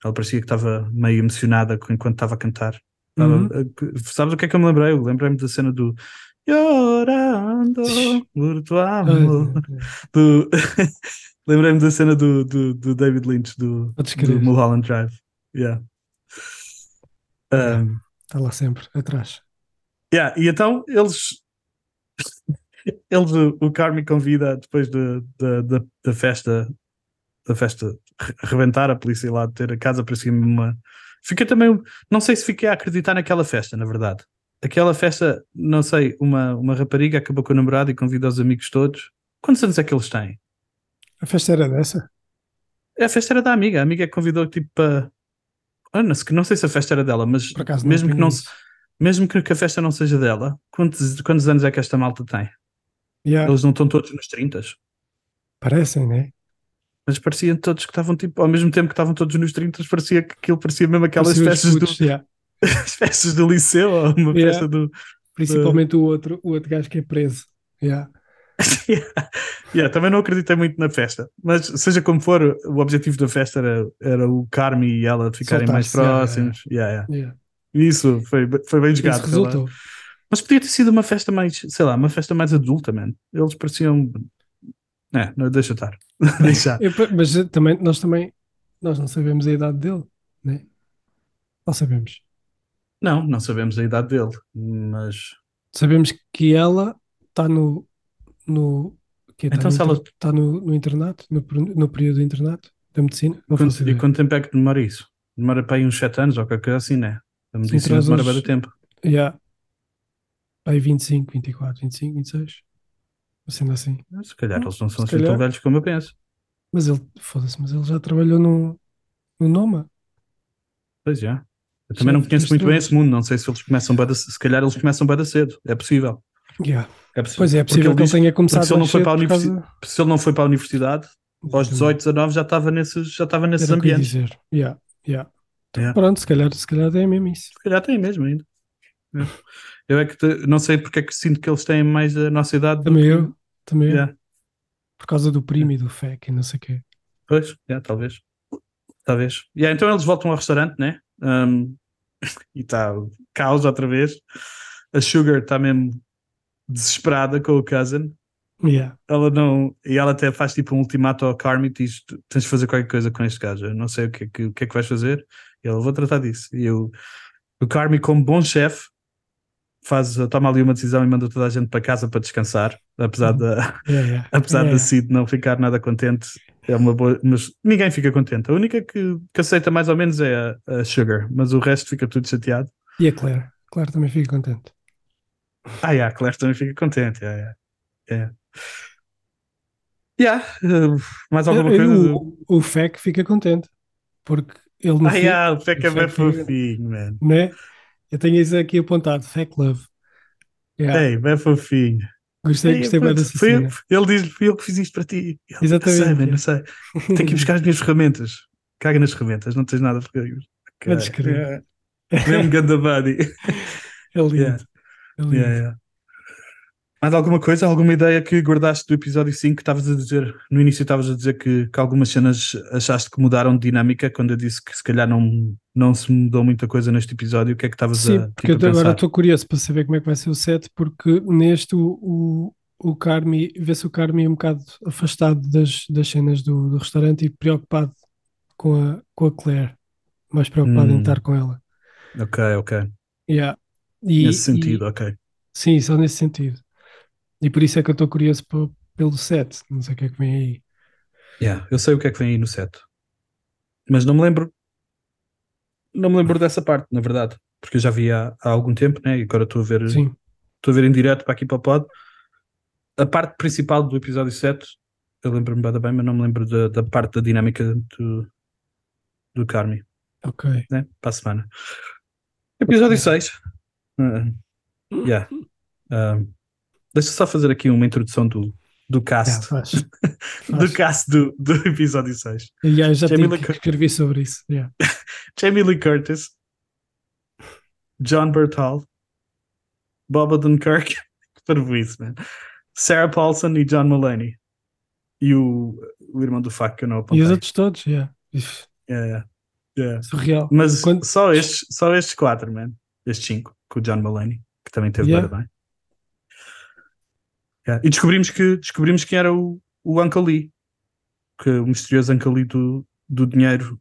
[0.03, 2.75] Ela parecia que estava meio emocionada enquanto estava a cantar.
[3.19, 3.45] Uhum.
[3.45, 4.91] uh, que- sabes o que é que eu me lembrei?
[4.91, 5.93] Eu lembrei-me da cena do
[6.47, 7.81] Llorando
[8.33, 9.53] por tu amor.
[10.13, 10.49] Do...
[11.47, 14.41] lembrei-me da cena do, do, do David Lynch do, do.
[14.41, 15.13] Mulholland Drive.
[15.55, 15.81] Yeah.
[17.53, 19.41] Um, Está lá sempre, atrás.
[20.13, 21.41] Yeah, e então eles,
[23.09, 26.67] eles o, o Carmi convida depois de, de- da da festa,
[27.47, 27.87] da festa
[28.19, 30.77] re- rebentar a polícia lá ter a casa para cima uma.
[31.23, 34.23] Fiquei também, não sei se fiquei a acreditar naquela festa, na verdade.
[34.63, 38.69] Aquela festa, não sei, uma, uma rapariga acabou com o namorado e convida os amigos
[38.69, 39.11] todos.
[39.41, 40.39] Quantos anos é que eles têm?
[41.21, 42.09] A festa era dessa?
[42.99, 45.11] A festa era da amiga, a amiga é que convidou tipo para.
[45.93, 48.31] Ah, não, sei- não sei se a festa era dela, mas acaso mesmo que não
[48.31, 48.45] se-
[48.99, 52.49] mesmo que a festa não seja dela, quantos, quantos anos é que esta malta tem?
[53.25, 54.61] Yeah, Eles não estão todos nos 30,
[55.59, 56.31] Parecem, né?
[57.07, 60.23] mas pareciam todos que estavam tipo, ao mesmo tempo que estavam todos nos 30, parecia
[60.23, 62.25] que aquilo parecia mesmo aquelas Pareciam os festas do, putos, yeah.
[62.83, 64.51] as festas do liceu ou uma Yeah.
[64.51, 64.91] festa do.
[65.33, 67.45] Principalmente o outro, o outro gajo que é preso.
[67.81, 68.09] Yeah.
[68.89, 69.05] yeah.
[69.73, 73.59] Yeah, também não acreditei muito na festa, mas seja como for, o objetivo da festa
[73.59, 76.63] era, era o Carmi e ela ficarem mais próximos.
[76.71, 77.35] Yeah, yeah.
[77.73, 79.29] Isso foi, foi bem Isso jogado.
[79.29, 79.69] pela- resultou.
[80.31, 83.11] Mas podia ter sido uma festa mais, sei lá, uma festa mais adulta, man.
[83.33, 84.09] Eles pareciam.
[85.13, 85.91] É, não, deixa estar.
[86.41, 86.77] deixa.
[86.79, 88.33] Eu, mas também, nós também,
[88.81, 90.03] nós não sabemos a idade dele,
[90.41, 90.61] né?
[91.67, 92.21] Não sabemos.
[93.01, 95.35] Não, não sabemos a idade dele, mas.
[95.71, 96.95] Sabemos que ela
[97.29, 97.85] está no,
[98.47, 98.97] no,
[99.37, 101.41] que está Então, no, se ela- está no, no internato, no,
[101.75, 103.43] no período do internato da medicina.
[103.47, 105.07] Não Quanto, e quanto tempo é que demora isso?
[105.37, 107.19] Demora para aí uns 7 anos ou qualquer coisa assim, né?
[107.53, 108.71] A medicina demora uns- bem tempo.
[109.05, 109.37] Yeah.
[110.65, 112.61] Aí 25, 24, 25, 26.
[113.47, 113.99] Sendo assim.
[114.23, 116.15] Se calhar eles não são assim tão velhos como eu penso.
[116.71, 118.79] Mas ele, foda-se, mas ele já trabalhou no,
[119.39, 119.89] no Noma.
[121.03, 121.45] Pois já.
[121.89, 124.39] Eu também não conheço muito bem esse mundo, não sei se eles começam bem, se
[124.39, 126.23] calhar eles começam bem cedo, é possível.
[126.65, 126.89] Yeah.
[127.15, 127.37] É possível.
[127.37, 129.11] Pois é, é Porque possível que ele tenha começado porque se ele não foi para
[129.11, 131.07] a por causa- universidade, se ele não foi para a universidade,
[131.53, 134.07] aos 18, 19 já estava nesses, já estava nesses Era eu ambientes.
[134.07, 134.39] dizer.
[134.53, 135.29] Yeah, yeah.
[135.69, 135.93] Então, Yeah.
[135.93, 137.43] Pronto, se calhar, se calhar é mesmo isso.
[137.49, 138.43] Se calhar tem mesmo ainda.
[139.15, 139.19] É.
[139.89, 142.29] Eu é que te- não sei porque é que sinto que eles têm mais a
[142.31, 142.83] nossa idade.
[142.83, 143.93] Também que- eu, também eu.
[143.95, 144.13] Yeah.
[144.97, 146.81] Por causa do primo e do FEC e não sei o quê.
[147.27, 148.21] Pois, yeah, talvez.
[149.03, 149.43] Talvez.
[149.55, 150.99] Yeah, então eles voltam ao restaurante, né?
[151.21, 151.75] Um,
[152.53, 152.93] e está
[153.33, 154.15] caos outra vez.
[154.93, 155.91] A Sugar está mesmo
[156.67, 158.13] desesperada com o cousin.
[158.63, 158.97] Yeah.
[159.07, 159.75] Ela não.
[159.85, 162.87] E ela até faz tipo um ultimato ao Carmi diz: "Tu tens de fazer qualquer
[162.87, 163.65] coisa com este gajo.
[163.65, 165.25] Eu não sei o que, é que, o que é que vais fazer.
[165.63, 166.55] E ela, vou tratar disso.
[166.55, 166.89] E eu,
[167.61, 168.87] o Carmi, como bom chefe,
[169.85, 172.77] faz, toma ali uma decisão e manda toda a gente para casa para descansar.
[172.97, 173.79] Apesar da.
[173.87, 174.29] Yeah, yeah.
[174.33, 174.71] apesar Yeah.
[174.71, 176.27] da Cid não ficar nada contente,
[176.67, 178.49] é uma boa, mas ninguém fica contente.
[178.49, 180.35] A única que, que aceita mais ou menos é
[180.67, 182.69] a, a Sugar, mas o resto fica tudo chateado.
[182.99, 183.45] E a Claire?
[183.71, 184.73] Claire também fica contente.
[185.81, 187.23] Ah, yeah, a Claire também fica contente.
[187.23, 187.55] Yeah,
[188.09, 188.31] yeah.
[190.19, 190.41] Yeah.
[190.63, 190.97] Uh,
[191.29, 192.13] mais alguma coisa?
[192.13, 193.69] O, o FEC fica contente.
[194.23, 197.17] Porque ele no Ah, fim, yeah, o Feca é bem fofinho, man.
[197.21, 197.51] né?
[198.15, 199.83] Eu tenho isso aqui apontado, FEC Love.
[200.79, 201.03] Yeah.
[201.03, 201.99] Ei, bem fofinho.
[202.45, 203.69] Gostei, Ei, gostei bem dessa cena.
[203.89, 205.37] ele diz fui eu que fiz isto para ti.
[205.49, 207.07] Ele, Exatamente, Não sei, man, não sei.
[207.07, 208.31] Tenho que ir buscar as minhas ferramentas.
[208.79, 210.23] Caga nas ferramentas, não tens nada para
[210.79, 211.35] Podes crer.
[211.35, 212.29] Yeah.
[212.29, 213.17] Mesmo ganda buddy.
[214.15, 214.35] É lindo.
[214.37, 214.63] Yeah.
[215.19, 215.35] É lindo.
[215.35, 215.77] Yeah.
[217.01, 220.33] Mais alguma coisa, alguma ideia que guardaste do episódio 5 que estavas a dizer?
[220.49, 224.31] No início estavas a dizer que, que algumas cenas achaste que mudaram de dinâmica quando
[224.31, 227.53] eu disse que se calhar não, não se mudou muita coisa neste episódio.
[227.53, 229.57] O que é que estavas Sim, a, porque eu tipo, a agora estou curioso para
[229.57, 233.85] saber como é que vai ser o set, porque neste o, o, o Carmi, vê-se
[233.85, 237.93] o Carmi um bocado afastado das, das cenas do, do restaurante e preocupado
[238.57, 239.75] com a, com a Claire,
[240.33, 240.99] mais preocupado em Hum.
[240.99, 241.61] estar com ela.
[242.19, 242.71] Ok, ok.
[243.29, 243.57] Yeah.
[244.03, 245.15] E, Nesse sentido, e- ok.
[245.53, 246.59] sim, só nesse sentido.
[247.41, 250.05] E por isso é que eu estou curioso pe- pelo set, não sei o que
[250.05, 250.63] é que vem aí.
[251.41, 252.71] Yeah, eu sei o que é que vem aí no set.
[253.89, 254.53] Mas não me lembro.
[255.93, 257.37] Não me lembro dessa parte, na verdade.
[257.61, 259.17] Porque eu já vi há, há algum tempo, né?
[259.19, 259.89] E agora estou a ver.
[259.89, 260.15] Sim,
[260.57, 261.85] Estou a ver em direto para aqui para o pod.
[262.97, 264.65] A parte principal do episódio 7,
[265.23, 268.27] eu lembro-me bem, bem, mas não me lembro da, da parte da dinâmica do,
[269.35, 269.83] do Carmi,
[270.23, 270.65] ok.
[270.71, 270.87] né?
[271.01, 271.47] Para a semana.
[272.59, 273.31] Episódio 6.
[275.05, 275.27] yeah.
[275.91, 276.17] Ah,
[276.95, 278.53] deixa só fazer aqui uma introdução do,
[278.89, 279.47] do Yeah, cast.
[279.47, 279.71] faz.
[280.49, 280.71] do faz.
[280.73, 282.51] cast do, do episódio 6.
[282.63, 284.43] Yeah, já Jamie Lee escrever sobre isso.
[284.49, 284.71] Yeah.
[285.39, 286.29] Jamie Lee Curtis,
[287.99, 288.83] John Bertal,
[290.09, 290.95] Bob Dunkirk,
[291.35, 292.15] que parvoíce, man.
[292.77, 294.35] Sarah Paulson e John Mulaney.
[295.21, 295.79] E o,
[296.13, 297.23] o irmão do Fac que eu não E apontei.
[297.23, 298.13] os outros todos, yeah.
[298.89, 299.25] Yeah,
[299.77, 300.01] yeah.
[300.03, 300.49] Surreal.
[300.51, 302.71] Mas Quando- só, estes, só estes quatro, man.
[303.05, 305.27] Estes cinco, com o John Mulaney, que também teve Yeah.
[305.27, 305.45] bem.
[307.67, 307.85] Yeah.
[307.85, 310.51] E descobrimos que descobrimos quem era o, o Uncle Lee,
[311.41, 313.79] que o misterioso Uncle Lee do, do dinheiro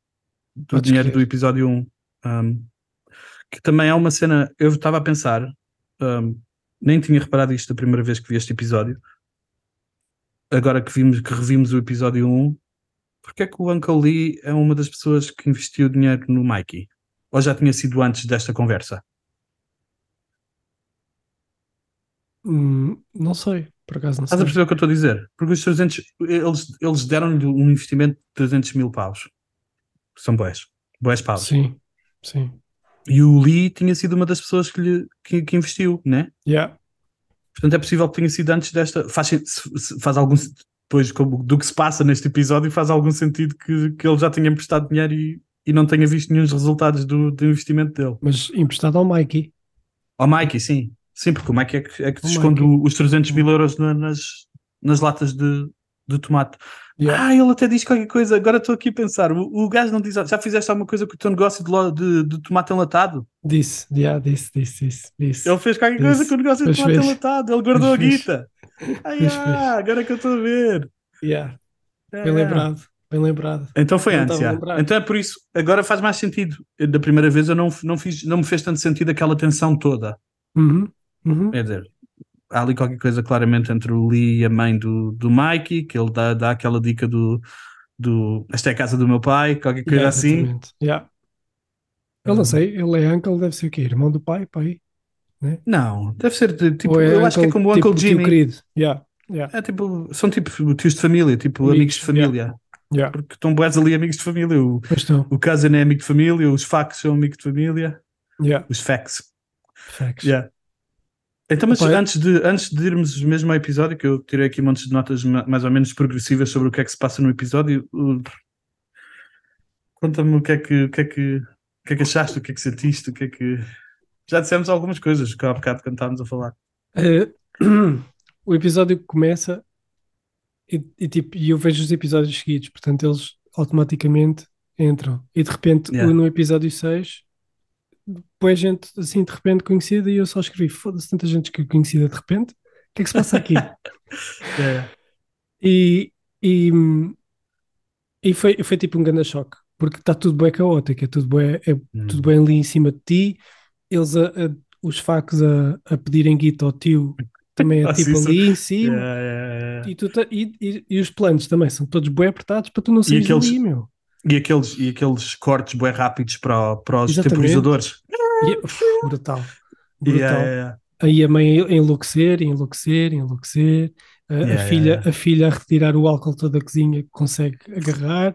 [0.54, 1.86] do Podes dinheiro do episódio 1.
[2.26, 2.66] Um,
[3.50, 4.52] que também é uma cena.
[4.58, 5.46] Eu estava a pensar,
[6.00, 6.40] um,
[6.80, 9.00] nem tinha reparado isto da primeira vez que vi este episódio.
[10.50, 12.56] Agora que vimos que revimos o episódio 1,
[13.22, 16.88] porque é que o Uncle Lee é uma das pessoas que investiu dinheiro no Mikey?
[17.32, 19.02] Ou já tinha sido antes desta conversa?
[22.44, 25.30] Hum, não sei, por acaso não Estás a perceber o que eu estou a dizer?
[25.36, 29.28] Porque os 300, eles, eles deram-lhe um investimento de 300 mil paus.
[30.16, 30.66] São boés.
[31.00, 31.42] Boés paus.
[31.42, 31.76] Sim,
[32.22, 32.50] sim.
[33.06, 36.28] E o Lee tinha sido uma das pessoas que, lhe, que, que investiu, né?
[36.46, 36.76] Yeah.
[37.54, 39.08] Portanto, é possível que tenha sido antes desta.
[39.08, 39.30] Faz,
[40.00, 40.34] faz algum.
[40.88, 41.12] Depois
[41.44, 44.88] do que se passa neste episódio, faz algum sentido que, que ele já tenha emprestado
[44.88, 48.16] dinheiro e, e não tenha visto nenhum dos resultados do, do investimento dele.
[48.20, 49.52] Mas emprestado ao Mikey.
[50.18, 50.92] Ao Mikey, sim.
[51.14, 52.76] Sim, porque o Mikey é que, é que O esconde Mikey.
[52.78, 54.18] o- os 300 mil euros na- nas,
[54.82, 55.68] nas latas de,
[56.08, 56.58] de tomate.
[57.00, 57.26] Yeah.
[57.26, 58.36] Ah, ele até diz qualquer coisa.
[58.36, 59.32] Agora estou aqui a pensar.
[59.32, 60.14] O, o gajo não diz.
[60.14, 63.26] Já fizeste alguma coisa com o teu negócio de, de, de tomate enlatado?
[63.44, 65.48] Disse, yeah, disse, disse, disse, disse.
[65.48, 66.04] Ele fez qualquer Isso.
[66.04, 67.04] coisa com o negócio de tomate fez.
[67.06, 67.52] enlatado.
[67.52, 68.16] Ele guardou a fez.
[68.18, 68.48] guita.
[69.04, 70.90] Ah, agora é que eu estou a ver.
[71.22, 71.56] Yeah.
[72.12, 72.24] É.
[72.24, 73.68] Bem lembrado, bem lembrado.
[73.76, 74.36] Então foi antes.
[74.78, 75.38] Então é por isso.
[75.54, 76.56] Agora faz mais sentido.
[76.78, 79.76] Eu, Da primeira vez eu não, não, fiz, não me fez tanto sentido aquela tensão
[79.78, 80.16] toda.
[80.56, 80.88] Uhum,
[81.24, 81.50] uhum.
[81.50, 81.90] Quer dizer,
[82.50, 85.98] há ali qualquer coisa claramente entre o Lee e a mãe do, do Mikey, que
[85.98, 87.40] ele dá, dá aquela dica do,
[87.98, 90.28] do esta é a casa do meu pai, qualquer coisa Yeah, assim.
[90.40, 90.74] exatamente.
[90.82, 91.08] Yeah.
[92.24, 93.82] Eu não sei, ele é uncle, deve ser o quê?
[93.82, 94.80] Irmão do pai, pai?
[95.66, 98.24] Não, deve ser de, tipo, é eu acho que é como o tipo Uncle Jimmy.
[98.24, 98.54] querido.
[98.78, 102.54] Yeah, yeah, É tipo, são tipo tios de família, tipo Amigos, amigos de família.
[102.94, 103.12] yeah.
[103.12, 104.62] Porque estão boas ali amigos de família.
[104.62, 104.80] O,
[105.30, 108.00] o cousin é amigo de família, os facts são amigos de família,
[108.70, 109.22] os facts.
[109.74, 110.24] facts.
[110.24, 110.48] Yeah.
[111.50, 114.46] Então, mas Opa, eu- antes, de, antes de irmos mesmo ao episódio, que eu tirei
[114.46, 116.96] aqui montes de notas ma- mais ou menos progressivas sobre o que é que se
[116.98, 118.22] passa no episódio, o-
[119.94, 121.42] conta-me o que é que, o que, é que, o
[121.86, 123.58] que é que achaste, o que é que sentiste, o que é que.
[124.28, 126.54] Já dissemos algumas coisas que há bocado quando estávamos a falar.
[126.96, 127.30] Eh,
[128.44, 129.62] o episódio começa
[130.70, 134.46] e, e, tipo, eu vejo os episódios seguidos, portanto eles automaticamente
[134.78, 135.22] entram.
[135.34, 136.12] E de repente, Yeah.
[136.12, 137.22] no episódio 6,
[138.06, 142.08] depois gente assim de repente conhecida e eu só escrevi: foda-se, tanta gente que conhecida
[142.08, 142.56] de repente, o
[142.94, 143.54] que é que se passa aqui?
[144.58, 144.88] É.
[145.60, 146.12] E,
[146.42, 146.70] e,
[148.22, 151.54] e foi, foi tipo um grande choque, porque está tudo bem caótico, é tudo bem,
[151.66, 152.06] é Hum.
[152.06, 153.38] tudo bem ali em cima de ti,
[153.90, 157.14] eles a- a- os facos a, a pedirem guita ao tio
[157.54, 159.90] também é tipo ali em cima, É, é, é.
[159.90, 163.02] e, tu e, e, e os planos também são todos bem apertados para tu não
[163.02, 163.88] saís aqueles- dali, meu.
[164.28, 167.34] E, aqueles, e aqueles cortes bem rápidos para, o- para os Exatamente.
[167.34, 168.02] temporizadores.
[168.46, 169.40] E- uf, brutal,
[170.00, 170.20] brutal.
[170.20, 170.78] Yeah, yeah, yeah.
[171.02, 173.92] Aí a mãe a enlouquecer, a enlouquecer, a enlouquecer,
[174.28, 175.10] a, a Yeah, filha, yeah, yeah.
[175.10, 178.34] a filha a retirar o álcool todo da cozinha que consegue agarrar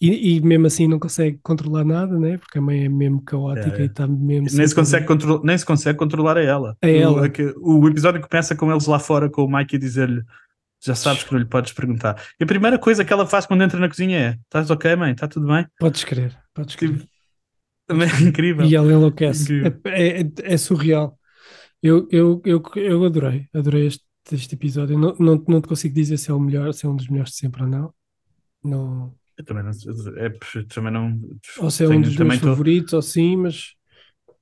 [0.00, 2.36] e, e mesmo assim não consegue controlar nada, né?
[2.38, 3.84] Porque a mãe é mesmo caótica Yeah, yeah.
[3.84, 6.76] e está mesmo Nem se, consegue control- nem se consegue controlar a ela.
[6.82, 7.26] A O- ela.
[7.26, 10.22] aque- O, episódio começa com eles lá fora, com o Mike a dizer-lhe:
[10.84, 12.22] Já sabes que não lhe podes perguntar.
[12.40, 15.12] E a primeira coisa que ela faz quando entra na cozinha é: Estás ok, mãe?
[15.12, 15.66] Está tudo bem?
[15.78, 17.04] Podes crer, podes crer.
[17.86, 18.64] Também é incrível.
[18.66, 19.62] E ela enlouquece.
[19.86, 21.18] É, é- é surreal.
[21.82, 24.98] Eu, eu, eu, eu adorei, adorei este, este episódio.
[24.98, 27.32] Não, não, não te consigo dizer se é o melhor, se é um dos melhores
[27.32, 27.94] de sempre ou não.
[28.62, 29.70] Não, Eu também não.
[30.16, 30.30] É,
[30.68, 31.20] também não
[31.58, 33.74] ou se é um dos meus tô- favoritos, ou sim, mas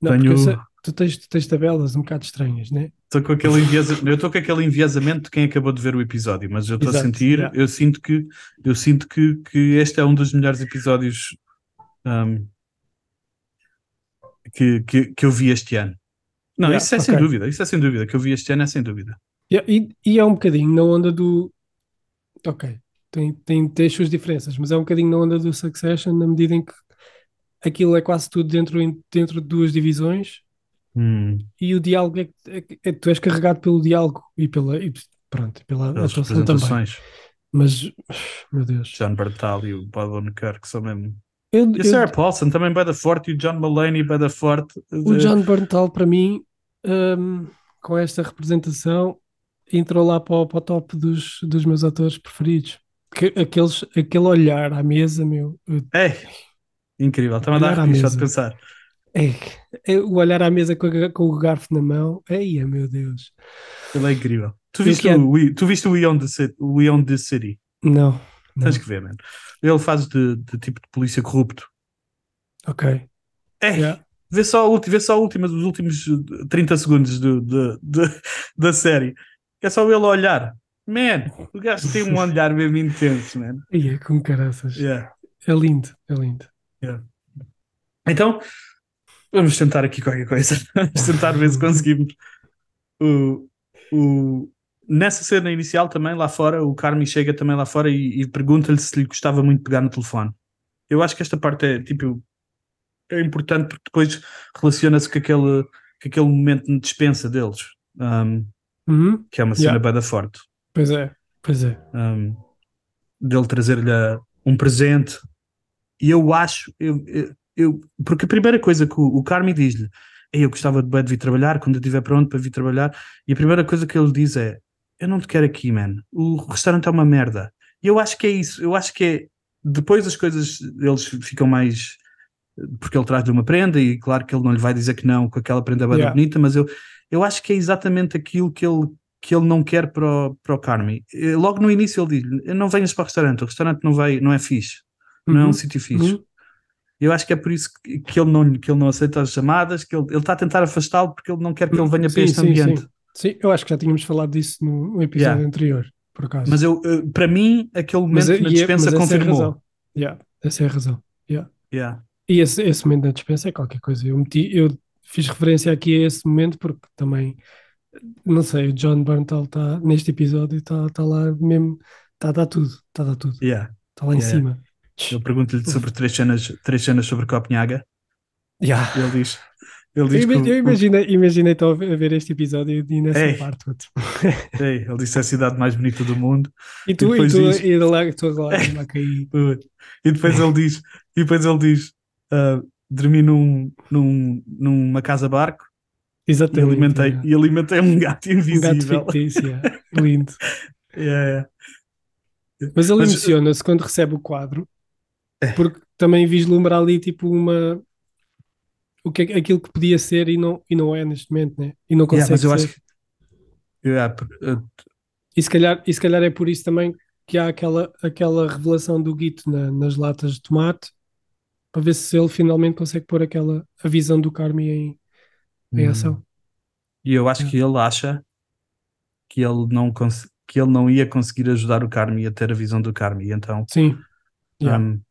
[0.01, 2.91] não, Tenho- porque tu, tens, tu tens tabelas um bocado estranhas, né?
[3.03, 3.97] Estou com aquele enviesa...
[4.05, 6.89] eu estou com aquele enviesamento de quem acabou de ver o episódio, mas eu estou
[6.89, 7.57] a sentir, yeah.
[7.57, 8.27] eu sinto que
[8.63, 11.37] eu sinto que, que este é um dos melhores episódios
[12.05, 12.45] ahm,
[14.53, 15.95] que, que, que eu vi este ano.
[16.57, 17.23] Não, Yeah, isso é sem ok.
[17.23, 19.15] dúvida, isso é sem dúvida, que eu vi este ano é sem dúvida.
[19.49, 21.53] E, e, e é um bocadinho na onda do.
[22.45, 22.77] Ok,
[23.11, 26.27] tem, tem, tem as suas diferenças, mas é um bocadinho na onda do Succession, na
[26.27, 26.73] medida em que
[27.63, 28.79] aquilo é quase tudo dentro,
[29.11, 30.41] dentro de duas divisões
[30.97, 32.33] Hum, e o diálogo é, que-
[32.83, 34.91] é, é- tu és carregado pelo diálogo e pela, e,
[35.29, 36.85] pronto, pela pelas atuação também.
[37.51, 37.91] Mas,
[38.51, 38.89] meu Deus.
[38.89, 41.15] John Bartal e o Bob Odenkirk são mesmo.
[41.51, 44.17] Eu, E a eu- Sarah Paulson também vai da forte e o John Mulaney vai
[44.17, 44.81] da forte.
[44.91, 46.43] o John Berntal, para mim,
[46.85, 47.47] hum,
[47.81, 49.17] com esta representação,
[49.71, 52.79] entrou lá para o, para o top dos, dos meus atores preferidos.
[53.15, 56.13] Que, aqueles, aquele olhar à mesa, meu, eu É
[56.99, 58.57] incrível, está-me a dar só de pensar.
[59.13, 62.21] É, é o olhar à mesa com, a- com o garfo na mão.
[62.29, 63.31] Eia, meu Deus.
[63.95, 64.53] Ele é incrível.
[64.71, 65.91] Tu viste, o, We- tu viste o?
[65.91, 67.59] O We Own the City?
[67.83, 68.19] Não.
[68.59, 69.15] Tens que ver, mano.
[69.61, 71.67] Ele faz de, de tipo de polícia corrupto.
[72.67, 73.07] Ok.
[73.61, 74.03] É, Yeah.
[74.31, 78.21] vê, só a ulti- vê só os últimos eh, 30 segundos do, do- do-
[78.57, 79.15] da série.
[79.61, 80.55] É só ele olhar.
[80.85, 83.57] Man, o gajo tem um olhar mesmo intenso, man.
[83.71, 84.75] Eia, com caraças.
[84.77, 85.11] Yeah.
[85.47, 86.45] É lindo, é lindo.
[88.07, 88.39] Então,
[89.41, 90.55] vamos tentar aqui qualquer coisa.
[90.75, 92.13] Vamos tentar ver se conseguimos.
[93.01, 93.47] O,
[93.91, 94.51] o,
[94.87, 98.79] nessa cena inicial também, lá fora, o Carmi chega também lá fora e, e pergunta-lhe
[98.79, 100.31] se lhe gostava muito de pegar no telefone.
[100.89, 102.21] Eu acho que esta parte é, tipo,
[103.11, 104.21] é importante porque depois
[104.59, 107.59] relaciona-se com aquele, com aquele momento de dispensa deles.
[107.99, 108.45] Um,
[108.89, 109.25] Uhum.
[109.29, 109.83] que é uma cena Yeah.
[109.83, 110.39] bada forte.
[110.73, 111.77] Pois é, pois é.
[111.93, 112.33] um,
[113.19, 115.17] dele trazer-lhe a- um presente.
[116.01, 119.89] E eu acho, eu, eu, eu- porque a primeira coisa que o, o Carmi diz-lhe
[120.33, 122.95] é eu gostava de, de vir trabalhar quando eu estiver pronto para vir trabalhar.
[123.27, 124.59] E a primeira coisa que ele diz é:
[124.99, 125.95] Eu não te quero aqui, man.
[126.11, 127.51] O restaurante é uma merda.
[127.83, 128.61] E eu acho que é isso.
[128.63, 129.27] Eu acho que é
[129.63, 131.97] depois as coisas eles ficam mais
[132.79, 135.29] porque ele traz-lhe uma prenda e claro que ele não lhe vai dizer que não
[135.29, 136.15] com aquela prenda bem Yeah.
[136.15, 136.65] bonita, mas eu,
[137.11, 138.87] eu acho que é exatamente aquilo que ele,
[139.21, 141.03] que ele não quer para o, para o Carmi.
[141.13, 144.19] Eh, Logo no início ele diz-lhe, não venhas para o restaurante, o restaurante não, vai,
[144.19, 144.77] não é fixe,
[145.27, 145.53] não é um Uhum.
[145.53, 146.13] sítio fixe.
[146.13, 146.23] Uhum.
[146.99, 149.31] Eu acho que é por isso que, que ele, não, que ele não aceita as
[149.31, 152.09] chamadas, que ele, ele está a tentar afastá-lo porque ele não quer que ele venha
[152.09, 152.81] para Sim, este sim, ambiente.
[152.81, 152.87] Sim.
[153.15, 155.47] Sim, eu acho que já tínhamos falado disso no, episódio Yeah.
[155.47, 156.49] anterior, por acaso.
[156.51, 156.81] Mas eu,
[157.13, 159.39] para mim, aquele momento Mas, na e é- dispensa mas essa é a confirmou.
[159.39, 159.61] razão.
[159.95, 161.03] Yeah, essa é a razão.
[161.29, 161.49] Yeah.
[161.73, 162.03] Yeah.
[162.29, 164.07] E esse, esse momento da dispensa é qualquer coisa.
[164.07, 167.35] Eu, meti, eu fiz referência aqui a esse momento porque também,
[168.25, 171.79] não sei, o John Berntal está neste episódio, está tá lá mesmo,
[172.13, 173.71] está a dar tudo, está a dar tudo, Yeah.
[173.95, 174.37] está lá em Yeah.
[174.37, 174.63] cima.
[175.11, 177.85] Eu pergunto-lhe sobre três cenas, três cenas sobre Copenhaga.
[178.61, 178.91] Yeah.
[178.99, 179.39] Ele diz,
[179.95, 183.19] ele Eu, diz que eu o- imaginei, imaginei estou a ver este episódio e nessa
[183.25, 183.33] Ei.
[183.35, 183.65] parte.
[184.59, 186.51] Ei, ele disse é a cidade mais bonita do mundo.
[186.87, 188.27] E tu, e depois tu, diz- e lá, tu.
[188.29, 189.57] Uh,
[190.05, 190.77] E depois ele diz,
[191.15, 191.93] e depois ele diz,
[192.31, 195.65] ah, dormi num, num, numa casa barco
[196.27, 196.71] e Exatamente.
[196.71, 197.27] alimentei, yeah.
[197.27, 199.05] e alimentei um gato Um gato invisível.
[199.05, 199.61] fictício,
[199.93, 200.33] lindo.
[200.95, 201.47] Yeah.
[202.75, 204.76] Mas ele emociona-se quando recebe o quadro, É.
[205.53, 207.81] porque também vislumbra ali tipo uma
[209.03, 211.73] o que é- aquilo que podia ser e não, e não é neste momento, né?
[211.89, 212.53] E não Yeah, consegue mas eu ser.
[212.53, 212.81] acho que
[213.83, 214.61] yeah, uh,
[215.35, 216.93] E se calhar, e se calhar é por isso também
[217.27, 220.91] que há aquela, aquela revelação do Guito na- nas latas de tomate,
[221.71, 224.99] para ver se ele finalmente consegue pôr aquela a visão do Carmi em,
[225.77, 226.23] em hum, ação.
[227.05, 228.23] E eu acho que ele acha
[229.29, 229.91] que ele não
[230.47, 233.67] que ele não ia conseguir ajudar o Carmi a ter a visão do Carmi, então
[233.67, 234.05] Sim.
[234.59, 234.79] Yeah.
[234.79, 235.01] Um,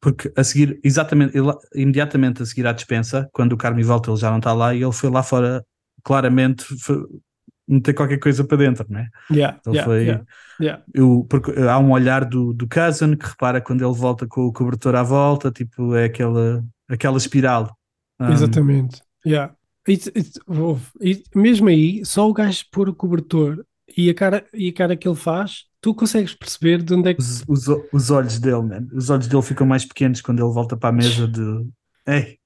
[0.00, 4.18] porque a seguir, exatamente, ele- imediatamente a seguir à dispensa, quando o Carmi volta, ele
[4.18, 5.64] já não está lá e ele foi lá fora
[6.04, 6.64] claramente
[7.66, 9.08] meter qualquer coisa para dentro, né?
[9.30, 10.02] Yeah, Ele yeah, foi.
[10.04, 10.24] yeah,
[10.60, 10.84] yeah.
[10.94, 14.52] Eu, porque há um olhar do, do cousin que repara quando ele volta com o
[14.52, 17.76] cobertor à volta, tipo, é aquela, aquela espiral.
[18.20, 19.00] Um, Exatamente.
[19.24, 19.54] Yeah.
[19.88, 23.64] E, e- ouve, e mesmo aí, só o gajo pôr o cobertor
[23.96, 27.14] e a cara, e a cara que ele faz, tu consegues perceber de onde é
[27.14, 27.20] que.
[27.20, 28.86] Os, os, os olhos dele, man.
[28.94, 31.66] Os olhos dele ficam mais pequenos quando ele volta para a mesa de.
[32.06, 32.38] Ei,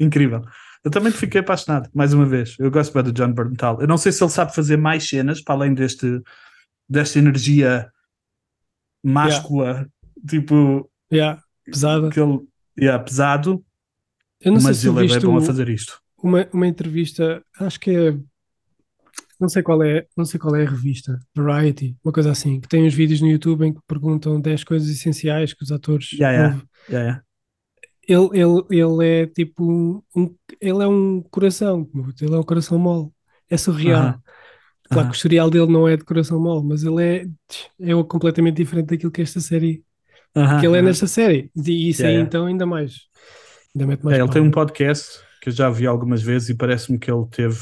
[0.00, 0.40] incrível.
[0.84, 2.56] Eu também fiquei apaixonado, mais uma vez.
[2.58, 3.80] Eu gosto bem do John Berntal.
[3.80, 6.20] Eu não sei se ele sabe fazer mais cenas para além deste,
[6.88, 7.90] desta energia
[9.04, 9.88] máscula,
[10.28, 12.08] tipo, Yeah, pesada.
[12.10, 12.40] que ele
[12.80, 13.64] yeah, pesado,
[14.40, 16.00] Eu não sei mas se tu ele é bem bom a fazer isto.
[16.22, 18.18] uma, uma entrevista, acho que é.
[19.42, 22.68] Não sei qual é, não sei qual é a revista, Variety, uma coisa assim, que
[22.68, 26.32] tem uns vídeos no YouTube em que perguntam 10 coisas essenciais que os atores Yeah,
[26.32, 26.60] yeah.
[26.88, 27.20] Yeah.
[28.06, 31.88] Ele, ele, ele é tipo um, um- ele é um coração,
[32.20, 33.10] ele é um coração mole,
[33.48, 34.02] é surreal.
[34.02, 34.22] Aham.
[34.90, 35.12] Claro Aham.
[35.12, 37.02] que o historial dele não é de coração mole, mas ele
[37.80, 39.84] é, é completamente diferente daquilo que esta série,
[40.34, 41.50] Aham, que ele é nesta série.
[41.56, 43.08] E isso aí então ainda mais.
[43.74, 46.54] Ainda mete mais É, ele tem um podcast que eu já vi algumas vezes e
[46.56, 47.58] parece-me que ele teve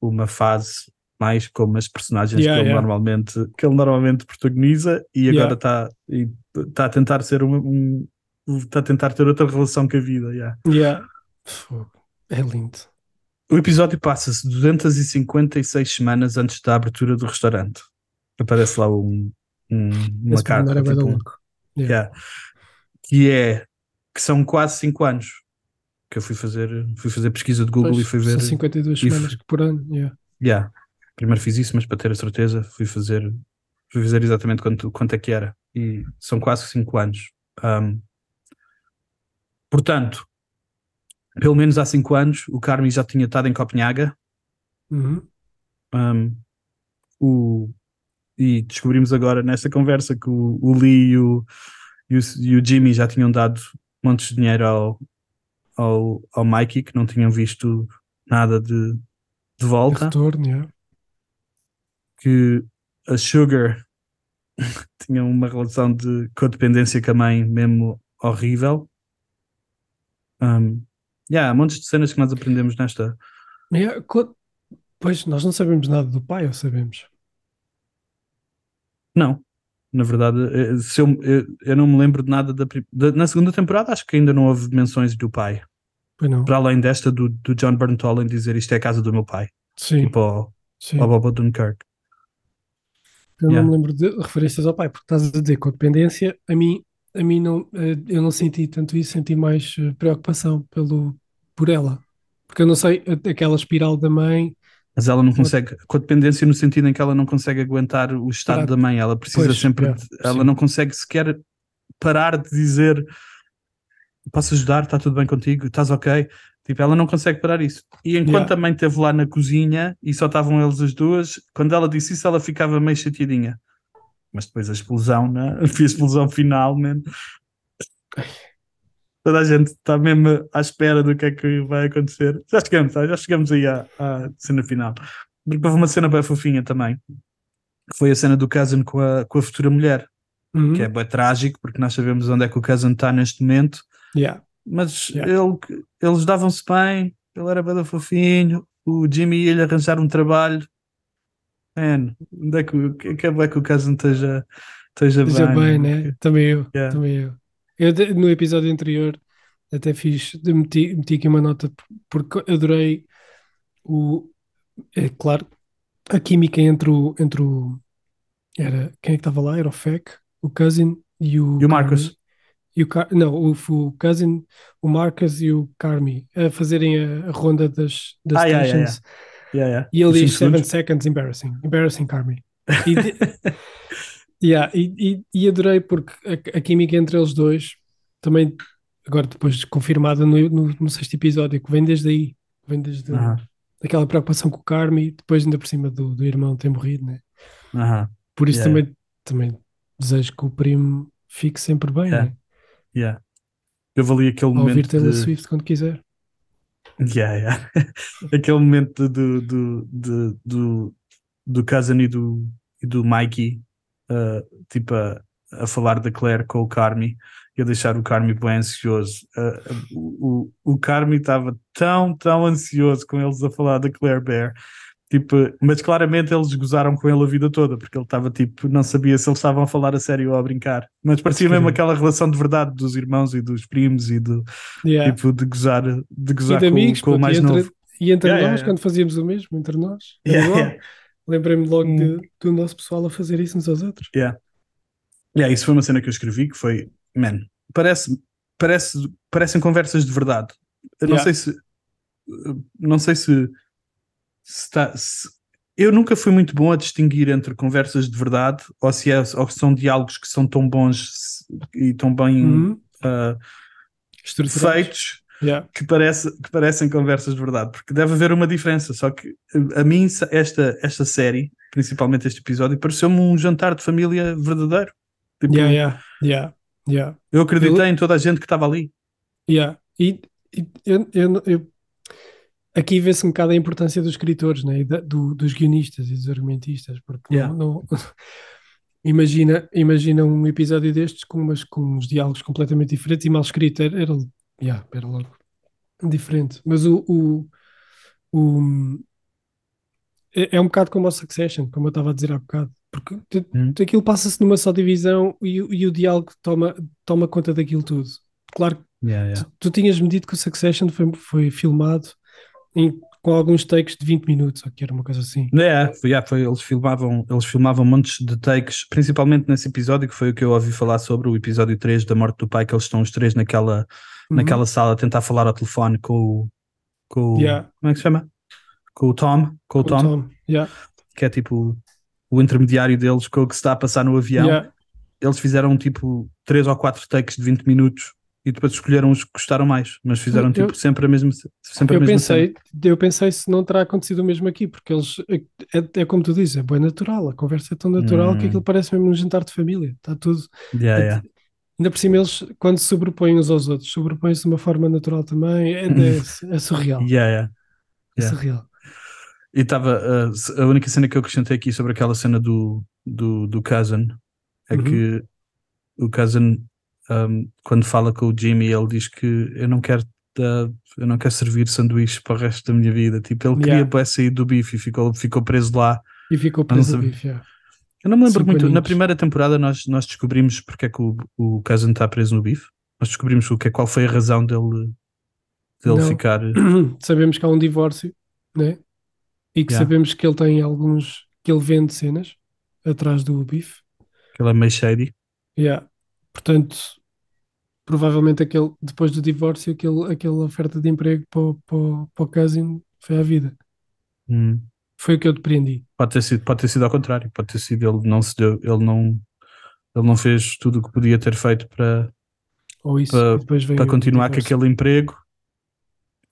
[0.00, 2.80] uma fase mais como as personagens Yeah, que, ele yeah.
[2.80, 5.40] normalmente, que ele normalmente protagoniza e Yeah.
[5.40, 8.08] agora está e está a tentar ser um, um-
[8.58, 10.32] está a tentar ter outra relação com a vida.
[10.34, 10.56] yeah.
[10.66, 11.06] Yeah.
[12.28, 12.78] É lindo.
[13.50, 17.82] O episódio passa-se 256 semanas antes da abertura do restaurante.
[18.40, 19.30] Aparece lá um,
[19.70, 19.90] um-
[20.24, 21.38] uma Esse carta é tipo, louco.
[21.78, 21.94] Yeah.
[22.10, 22.18] yeah,
[23.08, 23.66] que é
[24.14, 25.42] que são quase 5 anos
[26.10, 28.98] que eu fui fazer fui fazer pesquisa de Google Pois, e fui são ver 52
[28.98, 29.84] e semanas f- por ano.
[29.94, 30.16] Yeah.
[30.42, 30.70] Yeah.
[31.16, 33.22] Primeiro fiz isso, mas para ter a certeza fui fazer,
[33.92, 35.56] fui fazer exatamente quanto, quanto é que era.
[35.74, 37.32] E são quase 5 anos.
[37.62, 38.00] Um,
[39.70, 40.26] portanto,
[41.40, 44.16] pelo menos há 5 anos, o Carmi já tinha estado em Copenhaga.
[44.90, 45.26] Uhum.
[45.94, 46.36] um,
[47.18, 47.70] o,
[48.36, 51.44] e descobrimos agora nesta conversa que o, o Lee e o,
[52.10, 53.60] e, o, e o Jimmy já tinham dado
[54.02, 55.00] montes de dinheiro ao,
[55.76, 57.88] ao, ao Mikey, que não tinham visto
[58.26, 59.00] nada de, de
[59.58, 60.06] De volta.
[60.06, 60.73] retorno, yeah.
[62.24, 62.64] Que
[63.06, 63.84] a Sugar
[65.04, 68.88] tinha uma relação de codependência com a mãe mesmo horrível.
[70.40, 70.82] Um,
[71.30, 73.16] yeah, há montes de cenas que nós aprendemos nesta.
[73.72, 74.34] Yeah, co-
[74.98, 77.06] Pois, nós não sabemos nada do pai, ou sabemos?
[79.14, 79.40] Não,
[79.92, 83.26] na verdade, eh, se eu, eu, eu não me lembro de nada da, da- Na
[83.26, 85.62] segunda temporada, acho que ainda não houve menções do pai.
[86.16, 86.44] Pois não.
[86.44, 89.24] Para além desta do, do John Bernthal em dizer isto é a casa do meu
[89.24, 89.48] pai.
[89.76, 90.98] Sim, Tipo, ao, sim.
[90.98, 91.84] ao Bob Dunkirk.
[93.42, 93.62] Eu Yeah.
[93.62, 96.82] não me lembro de referências ao pai, porque estás a dizer codependência, a mim,
[97.14, 101.14] a mim não, eh, eu não senti tanto isso, senti mais eh, preocupação pelo,
[101.54, 101.98] por ela.
[102.46, 104.54] Porque eu não sei, aquela espiral da mãe,
[104.96, 108.12] Mas ela não consegue, com a dependência no sentido em que ela não consegue aguentar
[108.14, 108.66] o estado Parar.
[108.66, 110.44] da mãe, ela precisa Pois, sempre, é, ela sim.
[110.44, 111.38] não consegue sequer
[111.98, 113.04] parar de dizer
[114.32, 116.28] posso ajudar, está tudo bem contigo, estás ok?
[116.66, 117.82] Tipo, ela não consegue parar isso.
[118.04, 118.54] E enquanto Yeah.
[118.54, 122.14] a mãe esteve lá na cozinha e só estavam eles as duas, quando ela disse
[122.14, 123.60] isso, ela ficava meio chateadinha.
[124.32, 125.58] Mas depois a explosão, né?
[125.60, 127.02] a explosão final, man.
[129.22, 132.42] Toda a gente está mesmo à espera do que é que vai acontecer.
[132.50, 133.06] Já chegamos, tá?
[133.06, 134.94] já chegamos aí à, à cena final.
[135.46, 136.96] Porque houve uma cena bem fofinha também,
[137.90, 140.06] que foi a cena do Cousin com a, com a futura mulher,
[140.54, 143.42] uhum, que é bem trágico, porque nós sabemos onde é que o Cousin está neste
[143.42, 143.82] momento,
[144.16, 145.32] yeah, mas Yeah.
[145.32, 145.58] ele,
[146.06, 150.66] eles davam-se bem, ele era bem fofinho, o Jimmy ia-lhe arranjar um trabalho.
[151.76, 154.46] Man, onde é que, que, é que o Cousin esteja,
[154.90, 155.88] esteja esteja bem, bem, man?
[156.06, 156.16] né?
[156.20, 156.94] Também eu, Yeah.
[156.94, 157.34] também eu.
[157.78, 159.20] Eu no episódio anterior
[159.72, 161.72] até fiz, meti, meti aqui uma nota
[162.08, 163.04] porque adorei
[163.84, 164.30] o,
[164.96, 165.46] é claro,
[166.10, 167.78] a química entre o, entre o
[168.58, 169.58] era, quem é que estava lá?
[169.58, 170.12] Era o Feck,
[170.42, 172.16] o Cousin e o E o Marcus.
[172.76, 174.44] E o, Car- não, o, o Cousin,
[174.82, 178.86] o Marcus e o Carmi a fazerem a, a ronda das, das Ah, yeah, yeah,
[178.86, 179.02] stations.
[179.54, 179.88] Yeah, yeah.
[179.92, 180.68] E ele Os diz cinco 7 segundos.
[180.68, 181.52] seconds embarrassing.
[181.64, 182.44] Embarrassing, Carmi.
[182.86, 183.14] E, de-
[184.42, 187.76] yeah, e, e- e adorei porque a, a química entre eles dois
[188.20, 188.54] também,
[189.06, 193.12] agora depois confirmada no, no, no sexto episódio, que vem desde aí, vem desde
[193.82, 197.20] aquela preocupação com o Carmi, depois ainda por cima do, do irmão ter morrido, né?
[198.34, 198.82] Por isso Yeah.
[198.82, 199.58] também, também
[199.98, 202.32] desejo que o primo fique sempre bem, né?
[202.96, 203.20] Yeah.
[203.96, 205.16] Eu vali aquele ouvir momento Taylor de...
[205.16, 206.00] Swift quando quiser.
[207.00, 207.70] Yeah, yeah.
[208.32, 210.94] Aquele momento do, do, do, do,
[211.46, 212.46] do Cousin e do,
[212.82, 213.60] e do Mikey,
[214.10, 217.16] uh, tipo, a, a falar da Claire com o Carmi
[217.56, 219.26] e a deixar o Carmi bem ansioso.
[219.36, 224.20] Uh, o, o, o Carmi estava tão, tão ansioso com eles a falar da Claire
[224.20, 224.52] Bear.
[225.10, 228.82] Tipo, mas claramente eles gozaram com ele a vida toda, porque ele estava tipo, não
[228.82, 230.88] sabia se eles estavam a falar a sério ou a brincar.
[231.04, 234.42] Mas parecia mesmo aquela relação de verdade dos irmãos e dos primos e do
[234.84, 235.12] Yeah.
[235.14, 237.72] tipo de gozar, de gozar de com, amigos, com o mais e entre, novo.
[238.00, 238.64] e entre Yeah, nós, yeah, yeah.
[238.64, 240.76] quando fazíamos o mesmo, entre nós, Yeah, yeah.
[241.28, 241.96] Lembrei-me logo Hum.
[241.96, 244.08] de- do nosso pessoal a fazer isso uns aos outros.
[244.16, 244.38] Yeah,
[245.52, 247.40] isso foi uma cena que eu escrevi que foi, man,
[247.72, 248.18] parece,
[248.58, 248.98] parece,
[249.30, 250.52] parecem conversas de verdade.
[251.00, 251.32] Eu não Yeah.
[251.32, 251.58] sei se
[252.80, 253.48] não sei se,
[254.44, 255.28] se tá- se-
[255.76, 259.48] eu nunca fui muito bom a distinguir entre conversas de verdade ou se, é, ou
[259.48, 262.80] se são diálogos que são tão bons e tão bem Uhum.
[264.24, 264.72] Estruturados.
[264.72, 265.68] feitos Yeah.
[265.74, 268.94] que, parece, que parecem conversas de verdade, porque deve haver uma diferença.
[268.94, 269.34] Só que
[269.74, 274.92] a mim, esta, esta série, principalmente este episódio, pareceu-me um jantar de família verdadeiro.
[275.40, 276.54] Tipo, Yeah, yeah, yeah,
[276.88, 278.90] yeah, Eu acreditei Eu- em toda a gente que estava ali.
[279.50, 279.76] yeah.
[279.98, 280.20] E,
[280.56, 281.72] e eu, eu- eu-
[282.74, 284.80] aqui vê-se um bocado a importância dos escritores, né?
[284.80, 287.54] e da- do- dos guionistas e dos argumentistas, porque Yeah.
[287.54, 287.86] não, não-
[289.04, 293.82] imagina, imagina um episódio destes com, umas, com uns diálogos completamente diferentes e mal escrito,
[293.82, 294.12] era, era,
[294.62, 295.28] yeah, era logo
[296.02, 296.60] diferente.
[296.64, 297.48] Mas o, o,
[298.32, 298.98] o-
[300.34, 303.44] é, é um bocado como o Succession, como eu estava a dizer há bocado, porque
[303.54, 303.72] Hum.
[303.80, 308.08] aquilo passa-se numa só divisão e, o- e o diálogo toma, toma conta daquilo tudo.
[308.54, 308.84] Claro que
[309.34, 312.08] Tu, tu tinhas medido que o Succession foi, foi filmado
[312.74, 315.48] em- com alguns takes de 20 minutos, ou que era uma coisa assim.
[315.54, 320.14] É, foi, yeah, foi- eles, filmavam, eles filmavam montes de takes, principalmente nesse episódio, que
[320.14, 322.74] foi o que eu ouvi falar sobre, o episódio 3 da morte do pai, que
[322.74, 323.86] eles estão os três naquela,
[324.30, 324.36] Uhum.
[324.36, 326.48] naquela sala a tentar falar ao telefone com o.
[327.08, 327.68] Com Yeah.
[327.80, 328.28] Como é que se chama?
[328.94, 329.46] Com o Tom.
[329.46, 330.70] Com Com o Tom, Yeah,
[331.16, 331.76] que é tipo
[332.30, 334.66] o intermediário deles com o que se está a passar no avião.
[335.20, 338.12] Eles fizeram tipo 3 ou 4 takes de 20 minutos
[338.44, 341.30] e depois escolheram os que gostaram mais, mas fizeram Eu- tipo sempre a mesma,
[341.62, 342.52] sempre a Eu mesma pensei, cena.
[342.82, 345.36] eu pensei se não terá acontecido o mesmo aqui, porque eles é,
[345.78, 348.48] é- é como tu dizes, é bem natural, a conversa é tão natural que Hum.
[348.48, 350.40] aquilo parece mesmo um jantar de família, está tudo.
[350.72, 351.20] Yeah, yeah.
[351.78, 355.24] Ainda por cima, eles, quando se sobrepõem uns aos outros, sobrepõem-se de uma forma natural
[355.24, 356.18] também, é, é,
[356.54, 357.02] é surreal.
[357.08, 357.48] Yeah, yeah.
[358.16, 358.68] É surreal.
[359.52, 363.46] E estava uh, a única cena que eu acrescentei aqui sobre aquela cena do, do,
[363.46, 364.08] do Cousin
[364.68, 364.82] é Uhum.
[364.84, 365.22] que
[365.98, 366.66] o Cousin
[367.10, 370.02] um, quando fala com o Jimmy ele diz que eu não quero
[370.38, 373.72] uh, eu não quero servir sanduíches para o resto da minha vida tipo ele queria
[373.74, 373.90] Yeah.
[373.90, 376.00] bué sair do bife e ficou, ficou preso lá
[376.30, 377.10] E ficou preso sabia.
[377.10, 377.46] bife, yeah.
[378.04, 378.84] eu não me lembro Cinco muito na aninhos.
[378.84, 382.66] primeira temporada nós, nós descobrimos porque é que o, o Cousin está preso no bife
[383.00, 384.92] nós descobrimos o que é, qual foi a razão dele
[385.84, 386.08] dele Não.
[386.08, 386.40] ficar
[387.00, 388.14] Sabemos que há um divórcio,
[388.56, 388.78] né?
[389.54, 389.84] E que Yeah.
[389.84, 391.26] sabemos que ele tem alguns.
[391.44, 392.34] que ele vende cenas
[392.84, 393.82] atrás do bife.
[394.32, 395.14] Aquele é meio shady.
[395.58, 395.86] Yeah.
[396.34, 396.76] Portanto,
[397.86, 402.24] provavelmente aquele, depois do divórcio, aquele, aquela oferta de emprego para, o- para, o- para
[402.24, 403.56] o cousin foi à vida.
[404.28, 404.60] Hum.
[404.98, 405.84] Foi o que eu depreendi.
[405.96, 407.30] Pode ter sido, pode ter sido ao contrário.
[407.32, 409.18] Pode ter sido ele não se deu, ele não,
[409.94, 412.12] ele não fez tudo o que podia ter feito para,
[412.82, 413.12] Ou isso.
[413.12, 414.56] Para- e depois veio para o continuar com divórcio.
[414.56, 415.16] aquele emprego.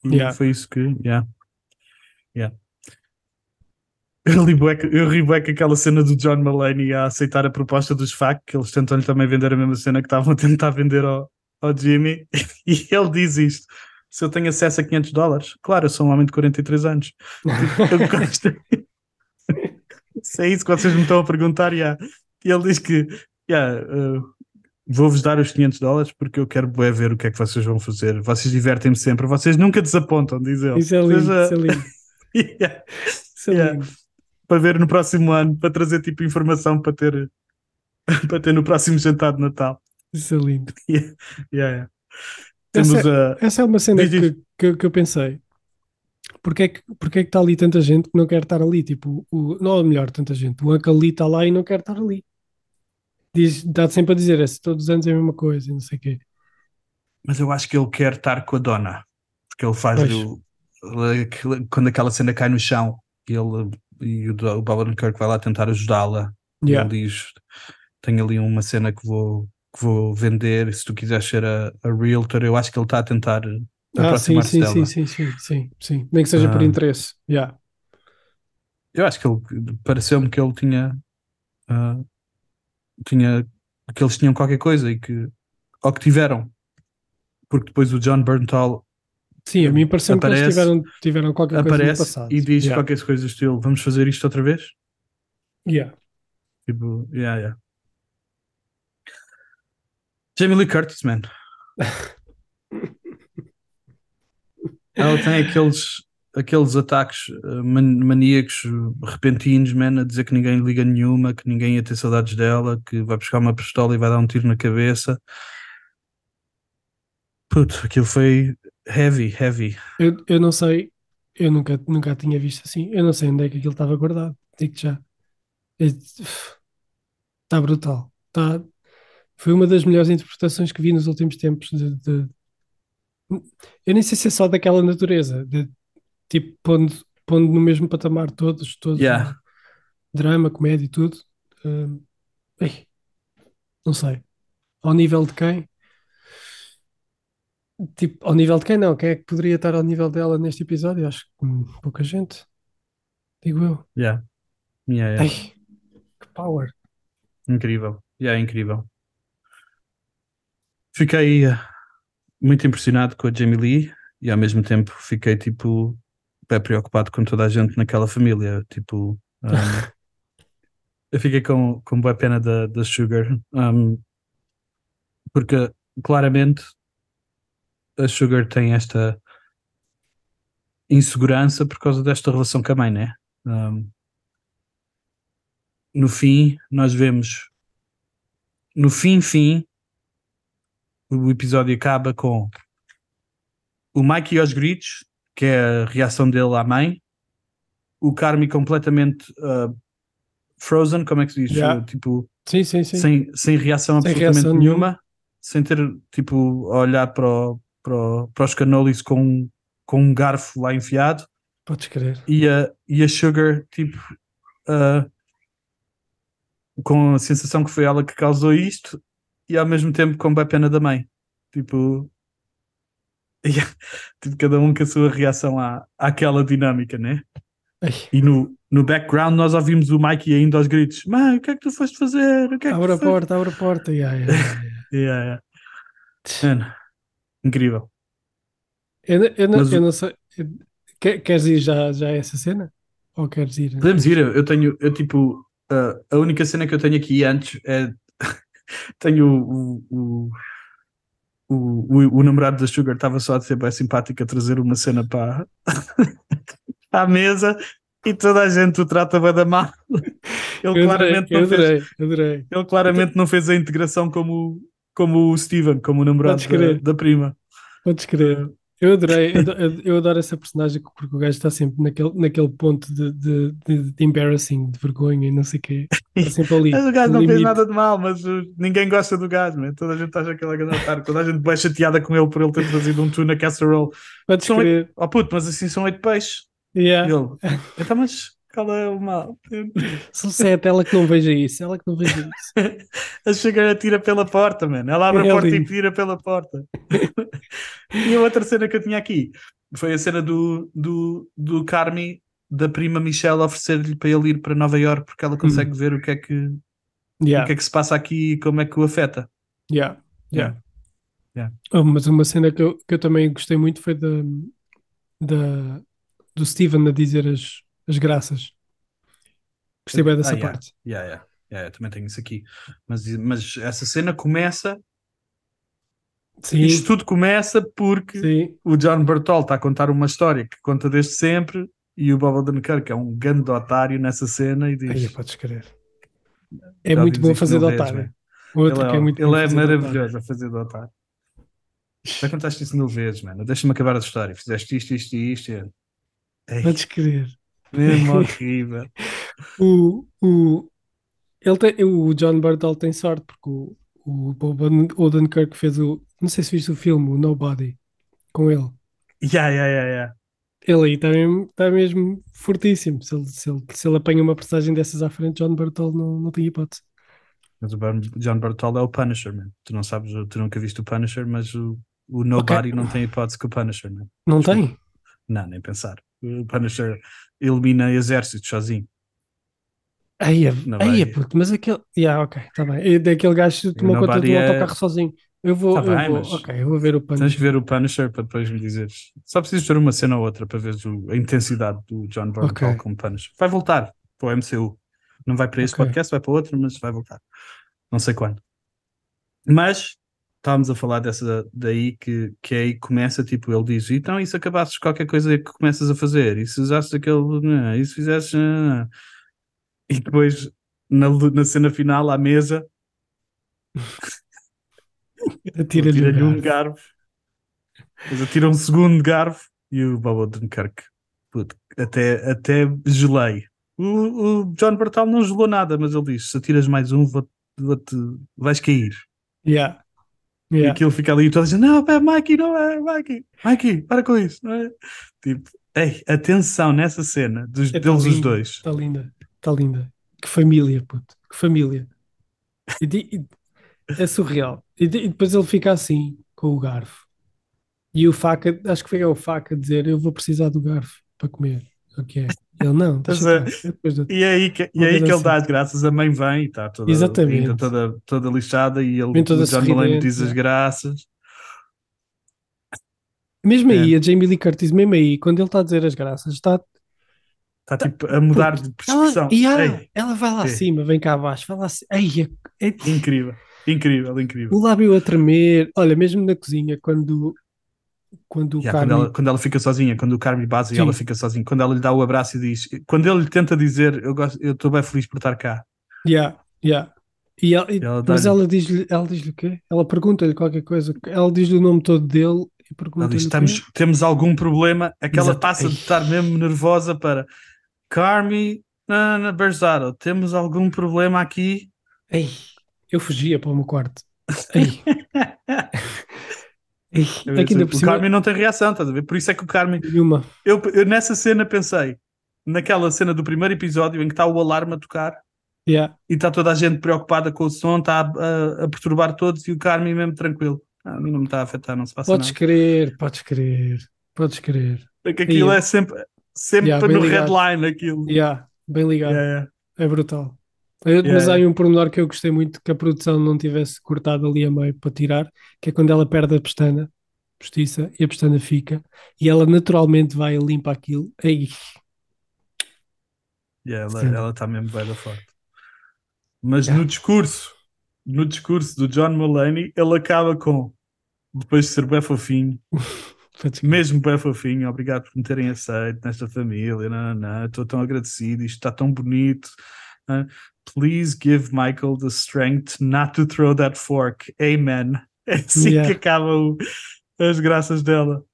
[0.05, 0.35] E Yeah.
[0.37, 0.81] foi isso que.
[1.05, 1.27] Yeah.
[2.37, 2.57] Yeah.
[4.25, 4.45] Eu
[5.09, 8.71] ri eu aquela cena do John Mulaney a aceitar a proposta dos FAC, que eles
[8.71, 12.27] tentam-lhe também vender a mesma cena que estavam a tentar vender ao, ao Jimmy.
[12.65, 13.67] E ele diz isto:
[14.09, 17.07] se eu tenho acesso a 500 dólares, claro, eu sou um homem de 43 anos.
[17.09, 18.57] Tipo.
[20.23, 21.99] Se é isso que vocês me estão a perguntar, yeah.
[22.45, 23.09] E ele diz que
[23.51, 24.23] yeah, uh,
[24.87, 27.65] vou-vos dar os 500 dólares porque eu quero bué ver o que é que vocês
[27.65, 28.21] vão fazer.
[28.21, 30.79] Vocês divertem-me sempre, vocês nunca desapontam, diz ele.
[30.79, 31.85] Isso é lindo, Seja- isso é lindo.
[32.35, 32.83] Yeah.
[33.37, 33.81] Isso é Yeah.
[34.53, 37.33] Para ver no próximo ano, para trazer tipo informação para ter,
[38.29, 39.81] para ter no próximo jantar de Natal.
[40.13, 40.75] Isso é lindo.
[40.91, 41.17] Yeah,
[41.51, 41.91] yeah.
[42.75, 43.37] Essa Temos a.
[43.41, 45.41] Essa é uma cena que, que, que eu pensei.
[46.43, 48.83] Porquê é que, porquê é que está ali tanta gente que não quer estar ali?
[48.83, 50.63] Tipo, o, não é melhor, tanta gente.
[50.63, 52.23] O Uncle Lee está lá e não quer estar ali.
[53.35, 55.81] Diz, dá sempre a dizer, "Esse todos os anos é a mesma coisa, e não
[55.81, 56.19] sei o quê.
[57.27, 59.03] Mas eu acho que ele quer estar com a dona,
[59.49, 60.43] porque ele faz o,
[61.23, 63.71] aquele- quando aquela cena cai no chão ele
[64.03, 66.33] e o, o Bob Kirk vai lá tentar ajudá-la.
[66.65, 66.89] Yeah.
[66.89, 67.33] Ele diz:
[68.01, 70.73] Tenho ali uma cena que vou, que vou vender.
[70.75, 73.43] Se tu quiseres ser a, a realtor, eu acho que ele está a tentar
[73.99, 76.09] Ah, sim, sim, sim, sim, sim, sim, sim.
[76.13, 76.65] Nem que seja por Ah.
[76.65, 77.15] interesse.
[77.29, 77.57] Yeah.
[78.95, 79.41] Eu acho que ele
[79.85, 80.97] pareceu-me que ele tinha,
[81.69, 81.99] ah,
[83.07, 83.47] tinha
[83.95, 85.29] que eles tinham qualquer coisa e que
[85.83, 86.51] ou que tiveram,
[87.49, 88.87] porque depois o John Berntal
[89.47, 92.33] Sim, a mim pareceu-me que eles Aparece- tiveram, tiveram qualquer coisa no aparece passado.
[92.33, 92.75] e diz Yeah.
[92.83, 94.71] qualquer coisa do estilo: Vamos fazer isto outra vez?
[95.69, 95.95] Yeah.
[96.67, 97.57] Tipo, yeah, yeah.
[100.39, 101.23] Jamie Lee Curtis, man.
[104.95, 106.03] Ela tem aqueles,
[106.37, 108.63] aqueles ataques uh, man- maníacos
[109.05, 113.03] repentinos, man, a dizer que ninguém liga nenhuma, que ninguém ia ter saudades dela, que
[113.03, 115.21] vai buscar uma pistola e vai dar um tiro na cabeça.
[117.51, 118.55] Puto, aquilo foi
[118.87, 119.77] heavy, heavy.
[119.99, 120.93] Eu, eu não sei,
[121.35, 122.91] eu nunca, nunca a tinha visto assim.
[122.93, 124.37] Eu não sei onde é que aquilo estava guardado.
[124.59, 125.01] Digo-te já.
[125.79, 128.13] Está brutal.
[128.33, 128.63] Tá,
[129.37, 131.71] foi uma das melhores interpretações que vi nos últimos tempos.
[131.71, 132.29] De, de-
[133.87, 135.69] eu nem sei se é só daquela natureza, de
[136.29, 136.95] tipo pondo,
[137.27, 139.37] pondo no mesmo patamar todos, todos Yeah.
[140.15, 141.19] drama, comédia e tudo.
[142.61, 142.87] Ei,
[143.87, 144.23] não sei.
[144.83, 145.69] Ao nível de quem?
[147.97, 148.97] Tipo, ao nível de quem não?
[148.97, 151.07] Quem é que poderia estar ao nível dela neste episódio?
[151.07, 152.45] Acho que hum, pouca gente.
[153.43, 153.87] Digo eu.
[153.97, 154.25] Yeah.
[154.89, 155.25] Yeah, yeah.
[155.25, 155.55] Ei,
[156.21, 156.73] que power.
[157.49, 158.03] Incrível.
[158.21, 158.87] Yeah, incrível.
[160.95, 161.59] Fiquei eh,
[162.41, 165.99] muito impressionado com a Jamie Lee e ao mesmo tempo fiquei tipo
[166.49, 168.65] bem preocupado com toda a gente naquela família.
[168.71, 169.49] Tipo, um,
[171.11, 173.99] eu fiquei com, com boa pena da, da Sugar um,
[175.33, 175.73] porque
[176.05, 176.63] claramente
[177.99, 179.21] a Sugar tem esta
[180.89, 183.15] insegurança por causa desta relação com a mãe, né?
[183.47, 183.89] Um,
[185.95, 187.51] no fim, nós vemos
[188.75, 189.67] no fim, fim,
[191.11, 192.49] o episódio acaba com
[193.95, 195.05] o Mike e aos gritos,
[195.37, 197.03] que é a reação dele à mãe,
[198.01, 199.77] o Carmi completamente uh,
[200.57, 201.51] frozen, como é que se diz?
[201.57, 201.85] Yeah.
[201.85, 202.97] Tipo, Sim, sim, sim.
[202.97, 204.99] sem, sem reação Sem absolutamente reação nenhuma,
[205.41, 205.79] sem ter
[206.11, 209.49] tipo a olhar para, o- para, o- para os canolis com,
[209.87, 211.25] com um garfo lá enfiado
[211.65, 212.23] Podes crer.
[212.27, 213.99] e a, e a Sugar tipo
[214.69, 215.07] ah,
[216.83, 219.03] com a sensação que foi ela que causou isto
[219.49, 221.07] e ao mesmo tempo com bem pena da mãe
[221.53, 222.11] tipo,
[224.23, 227.23] tipo cada um com a sua reação à, àquela dinâmica né
[227.83, 231.51] Ei, e no, no background nós ouvimos o Mikey ainda aos gritos mãe o que
[231.51, 233.49] é que tu foste fazer o que é que abre a tu foste porta, abre
[233.51, 233.93] a porta.
[233.93, 234.63] Yeah, yeah, yeah.
[234.93, 235.41] Yeah,
[236.43, 236.82] yeah.
[237.45, 237.91] Incrível.
[239.05, 240.15] Eu, eu, Mas eu não sei.
[241.01, 242.73] Queres ir já, já a essa cena?
[243.17, 243.73] Ou queres ir?
[243.73, 245.41] Podemos ir, eu tenho, eu tipo,
[245.71, 247.93] uh, a única cena que eu tenho aqui antes é
[248.99, 250.31] tenho o, o,
[251.49, 254.77] o, o, o namorado da Sugar estava só a ser bem simpático a trazer uma
[254.77, 255.47] cena para
[256.93, 257.57] à mesa
[258.07, 259.73] e toda a gente o trata bem da mal.
[260.63, 262.47] Ele Eu adorei, claramente, eu não fez, adorei, eu adorei.
[262.53, 264.61] ele claramente não fez a integração como,
[264.95, 267.37] como o Steven, como o namorado da, da prima.
[267.85, 268.49] Podes crer.
[268.81, 272.49] Eu adorei, eu, ado- eu adoro essa personagem porque o gajo está sempre naquele, naquele
[272.49, 275.87] ponto de, de, de, de embarrassing, de vergonha e não sei o quê.
[276.17, 276.71] Está sempre ali.
[276.73, 277.45] Mas o gajo não fez limite.
[277.45, 278.21] nada de mal, mas
[278.59, 279.73] ninguém gosta do gajo, man.
[279.73, 282.17] toda a gente acha que ele é grande otário, toda a gente vai chateada com
[282.17, 283.91] ele por ele ter trazido um tuna casserole.
[284.27, 284.91] Podes São crer.
[284.97, 286.47] Oh puto, mas assim são oito peixes.
[286.75, 287.09] E Yeah.
[287.09, 287.29] ele,
[287.79, 289.39] então, mas qual é o mal?
[290.41, 292.53] É ela que não veja isso, ela que não veja isso.
[293.27, 294.91] A chegar a tira pela porta, mano.
[294.91, 295.67] Ela abre É a porta e lindo.
[295.67, 296.65] tira pela porta.
[298.07, 299.31] e a outra cena que eu tinha aqui
[299.77, 304.55] foi a cena do, do, do Carmi, da prima Michelle, oferecer-lhe para ele ir para
[304.55, 306.61] Nova York porque ela consegue ver o que, é que, o
[307.23, 309.31] Yeah, que é que se passa aqui e como é que o afeta.
[309.71, 309.97] yeah,
[310.33, 310.57] yeah.
[311.37, 311.55] Yeah.
[311.73, 314.09] Oh, mas uma cena que eu, que eu também gostei muito foi da,
[315.21, 315.81] da,
[316.37, 318.53] do Steven a dizer as, as graças.
[319.87, 320.53] Gostei bem dessa Ah, yeah.
[320.53, 320.75] parte.
[320.87, 321.71] Yeah, yeah.
[321.71, 322.43] Também tenho isso aqui.
[322.87, 324.81] Mas, mas essa cena começa,
[326.43, 330.57] Sim, isto tudo começa porque sim, o John Bertol está a contar uma história que
[330.63, 334.91] conta desde sempre e o Bob Odenkirk é um grande otário nessa cena e diz
[334.91, 335.67] aí podes crer.
[336.83, 338.15] É muito bom isto fazer de mil vezes, otário.
[338.55, 340.91] Outro ele é, que é muito ele é fazer de maravilhoso a fazer de otário.
[342.05, 343.45] Já contaste isso mil vezes, mano.
[343.45, 344.35] Deixa-me acabar a história.
[344.35, 345.53] Fizeste isto, isto e isto.
[346.49, 347.29] Ei, Podes crer.
[347.73, 348.87] Mesmo horrível.
[349.59, 350.71] O, o,
[351.41, 356.03] ele tem, o John Bartol tem sorte porque o, o Bob Odenkirk fez o.
[356.21, 357.79] Não sei se viste o filme, o Nobody,
[358.33, 358.71] com ele.
[359.23, 360.15] Yeah, yeah, yeah, yeah.
[360.67, 363.03] Ele aí está mesmo, tá mesmo fortíssimo.
[363.03, 366.21] Se ele, se, ele, se ele apanha uma personagem dessas à frente, John Bartol não,
[366.21, 366.83] não tem hipótese.
[367.61, 367.79] Mas o
[368.19, 369.51] John Bertol é o Punisher, man.
[369.65, 372.73] Tu não sabes, tu nunca viste o Punisher, mas o, o Nobody Ok.
[372.73, 374.07] não tem hipótese com o Punisher, man.
[374.27, 374.67] Não Desculpa.
[374.69, 374.77] tem?
[375.29, 375.97] Não, nem pensar.
[376.23, 377.01] O Punisher
[377.41, 378.87] elimina exércitos sozinho.
[380.21, 381.81] Aí é, aí é puto, mas aquele.
[381.97, 383.01] Yeah, ok, está bem.
[383.01, 385.13] Daquele gajo tomou conta do é- autocarro sozinho.
[385.43, 387.31] Eu vou, Tá eu bem, vou, mas- ok, eu vou ver o Tens pano.
[387.33, 389.11] que ver o Punisher para depois me dizeres.
[389.25, 392.69] Só precisas ver uma cena ou outra para veres o- a intensidade do John Bernthal
[392.71, 392.77] Ok.
[392.77, 393.33] como Punisher.
[393.37, 394.79] Vai voltar para o MCU.
[395.27, 395.87] Não vai para este Ok.
[395.87, 397.21] podcast, vai para outro, mas vai voltar.
[397.91, 398.41] Não sei quando.
[399.45, 399.97] Mas
[400.43, 404.37] estávamos a falar dessa daí que, que aí começa, tipo, ele diz, então e se
[404.37, 406.37] acabasses qualquer coisa que começas a fazer?
[406.39, 407.41] E se usasses aquele.
[407.41, 408.33] não, E se fizesses.
[408.35, 408.89] não?
[409.89, 410.51] E depois,
[410.91, 412.67] na, na cena final, à mesa,
[415.59, 416.83] Atira-lhe o Atira-lhe um garfo.
[418.03, 420.83] Depois atira um segundo garfo e o Bob Odenkirk.
[421.31, 423.45] Puto, até, até gelei.
[423.79, 423.85] O,
[424.43, 427.29] o John Bartal não gelou nada, mas ele diz: se atiras mais um, vou,
[427.59, 427.97] vou-te,
[428.37, 428.93] vais cair.
[429.47, 429.82] Yeah.
[430.53, 430.73] E Yeah.
[430.73, 434.03] aquilo fica ali e toda a gente: não, pá, Mikey, não é, Mikey, Mikey, para
[434.03, 434.39] com isso.
[434.43, 434.71] Não é?
[435.23, 438.49] Tipo, ei, atenção nessa cena dos, É, tá deles os dois.
[438.49, 439.91] Está linda, está linda.
[440.21, 441.89] Que família, puto, que família.
[442.81, 442.85] E
[443.17, 443.25] e-
[443.99, 444.65] é surreal.
[444.79, 447.07] E, e depois ele fica assim, com o garfo.
[447.95, 451.29] E o faca, acho que foi o faca dizer: Eu vou precisar do garfo para
[451.29, 451.67] comer.
[451.99, 452.27] Ok.
[452.63, 453.45] Ele não, Pois é.
[453.45, 453.67] estar.
[453.69, 455.23] Eu depois dou-te." E é aí que, e é aí que ele assim.
[455.23, 455.85] dá as graças.
[455.85, 457.57] A mãe vem e está toda, Exatamente.
[457.57, 458.83] toda, toda lixada.
[458.83, 460.35] E ele, toda John Mulaney diz as né?
[460.35, 461.07] graças.
[463.45, 463.79] Mesmo É.
[463.79, 466.61] aí, a Jamie Lee Curtis, mesmo aí, quando ele está a dizer as graças, está.
[467.69, 469.23] Está tipo a mudar de percepção.
[469.25, 471.89] Ela, Yeah, Ei, ela vai lá acima, vem cá abaixo, vai lá acima.
[471.93, 472.29] Ei,
[472.61, 473.35] é- incrível,
[473.67, 474.57] incrível, incrível.
[474.57, 475.71] o lábio a tremer.
[475.77, 477.33] Olha, mesmo na cozinha, quando,
[478.29, 479.05] quando Yeah, quando, Carmen.
[479.07, 481.75] ela, quando ela fica sozinha, quando o Carmen base e ela fica sozinha, quando ela
[481.75, 484.03] lhe dá o abraço e diz, quando ele lhe tenta dizer
[484.41, 485.65] eu estou bem feliz por estar cá.
[486.07, 486.93] Yeah, yeah.
[487.43, 489.59] E ela, e- Ela mas ela diz-lhe ela diz o quê?
[489.71, 490.95] Ela pergunta-lhe qualquer coisa.
[491.07, 494.93] Ela diz-lhe o nome todo dele e pergunta-lhe Estamos, temos algum problema?
[495.01, 495.41] Aquela Exato.
[495.41, 497.27] passa de estar mesmo nervosa para
[497.89, 501.69] Carmi na, na Berzado, temos algum problema aqui?
[502.11, 502.29] Ei,
[502.91, 504.03] eu fugia para o meu quarto.
[504.55, 504.83] Ei.
[506.93, 509.03] Ei, é que ainda por o cima, Carmen não tem reação, estás a ver?
[509.03, 509.81] Por isso é que o Carmen.
[509.83, 510.25] nenhuma.
[510.45, 511.97] Eu, eu nessa cena pensei,
[512.47, 515.15] naquela cena do primeiro episódio em que está o alarme a tocar
[515.69, 515.95] Yeah.
[516.11, 519.47] e está toda a gente preocupada com o som, está a, a- a perturbar todos
[519.47, 520.61] e o Carmen mesmo tranquilo.
[520.85, 522.39] Ah, a mim não me está a afetar, não se passa Podes nada.
[522.39, 523.79] crer, podes crer,
[524.13, 524.81] podes crer.
[525.05, 525.59] Porque aquilo Ia.
[525.59, 526.05] é sempre,
[526.37, 527.33] sempre Yeah, no ligado.
[527.33, 528.11] headline aquilo.
[528.11, 529.13] Yeah, bem ligado.
[529.13, 529.51] Yeah, yeah.
[529.79, 530.37] É brutal.
[530.85, 533.81] Yeah, mas há aí um pormenor que eu gostei muito que a produção não tivesse
[533.81, 536.91] cortado ali a meio para tirar, que é quando ela perde a pestana
[537.39, 538.83] postiça e a pestana fica
[539.21, 541.13] e ela naturalmente vai e limpa aquilo.
[541.23, 541.49] Ei,
[543.65, 545.27] Yeah, ela, está mesmo bem da forte.
[546.43, 546.83] Mas Yeah.
[546.83, 547.55] no discurso,
[548.05, 550.73] no discurso do John Mulaney, ele acaba com
[551.33, 552.61] depois de ser bem fofinho,
[553.63, 557.81] mesmo bem fofinho, obrigado por me terem aceito nesta família, não, não, não, estou tão
[557.81, 559.49] agradecido, isto está tão bonito.
[560.09, 560.25] Ah,
[560.67, 564.31] please give Michael the strength not to throw that fork.
[564.41, 565.01] Amen.
[565.25, 565.87] É assim Yeah.
[565.89, 566.57] que acabam
[567.17, 568.25] as graças dela.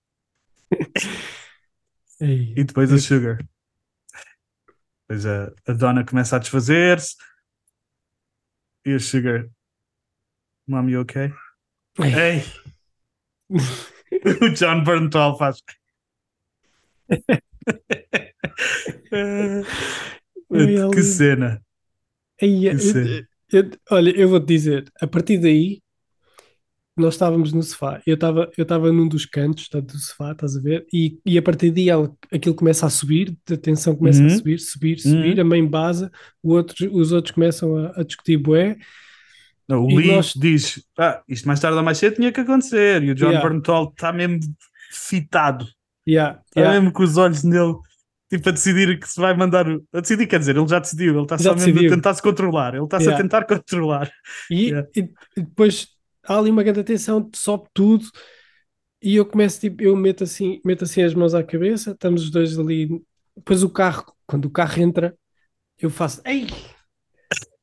[2.19, 3.39] Ei, E depois a Sugar.
[5.07, 7.15] Depois a, a Donna começa a desfazer-se.
[8.87, 9.51] E a Sugar.
[10.67, 11.31] Mom, you okay?
[12.01, 12.43] Ei!
[14.41, 15.63] o John Bernthal faz.
[20.53, 21.61] Ai, que cena.
[22.41, 23.25] Ei, eu- Sim.
[23.53, 25.81] eu- olha, eu vou-te dizer, a partir daí,
[26.97, 28.03] nós estávamos no sofá.
[28.07, 30.85] Eu estava eu estava num dos cantos tá, do sofá, estás a ver?
[30.93, 34.27] E, e a partir daí ela- aquilo começa a subir, a tensão começa Uhum.
[34.27, 36.11] a subir, subir, subir, a mãe base,
[36.43, 38.77] o outro, os outros começam a, a discutir bué.
[39.69, 42.41] Não, o E Lee nós- diz: ah, isto mais tarde ou mais cedo tinha que
[42.41, 43.03] acontecer.
[43.05, 43.49] E o John Yeah.
[43.49, 44.41] Bernthal está mesmo
[44.91, 45.67] fitado.
[46.09, 46.81] Yeah, Está yeah.
[46.81, 47.75] mesmo com os olhos nele.
[48.31, 49.67] Tipo, a decidir que se vai mandar.
[49.93, 51.15] A decidir, quer dizer, ele já decidiu.
[51.15, 52.75] Ele está só mesmo a tentar se controlar.
[52.75, 53.19] Ele está-se Yeah.
[53.19, 54.11] a tentar controlar.
[54.51, 54.89] E, Yeah.
[54.95, 55.89] e- depois
[56.27, 58.05] há ali uma grande tensão, sobe tudo,
[59.03, 62.31] e eu começo, tipo, eu meto assim, meto assim as mãos à cabeça, estamos os
[62.31, 62.89] dois ali.
[63.37, 65.17] Depois o carro, quando o carro entra,
[65.81, 66.47] eu faço, ei!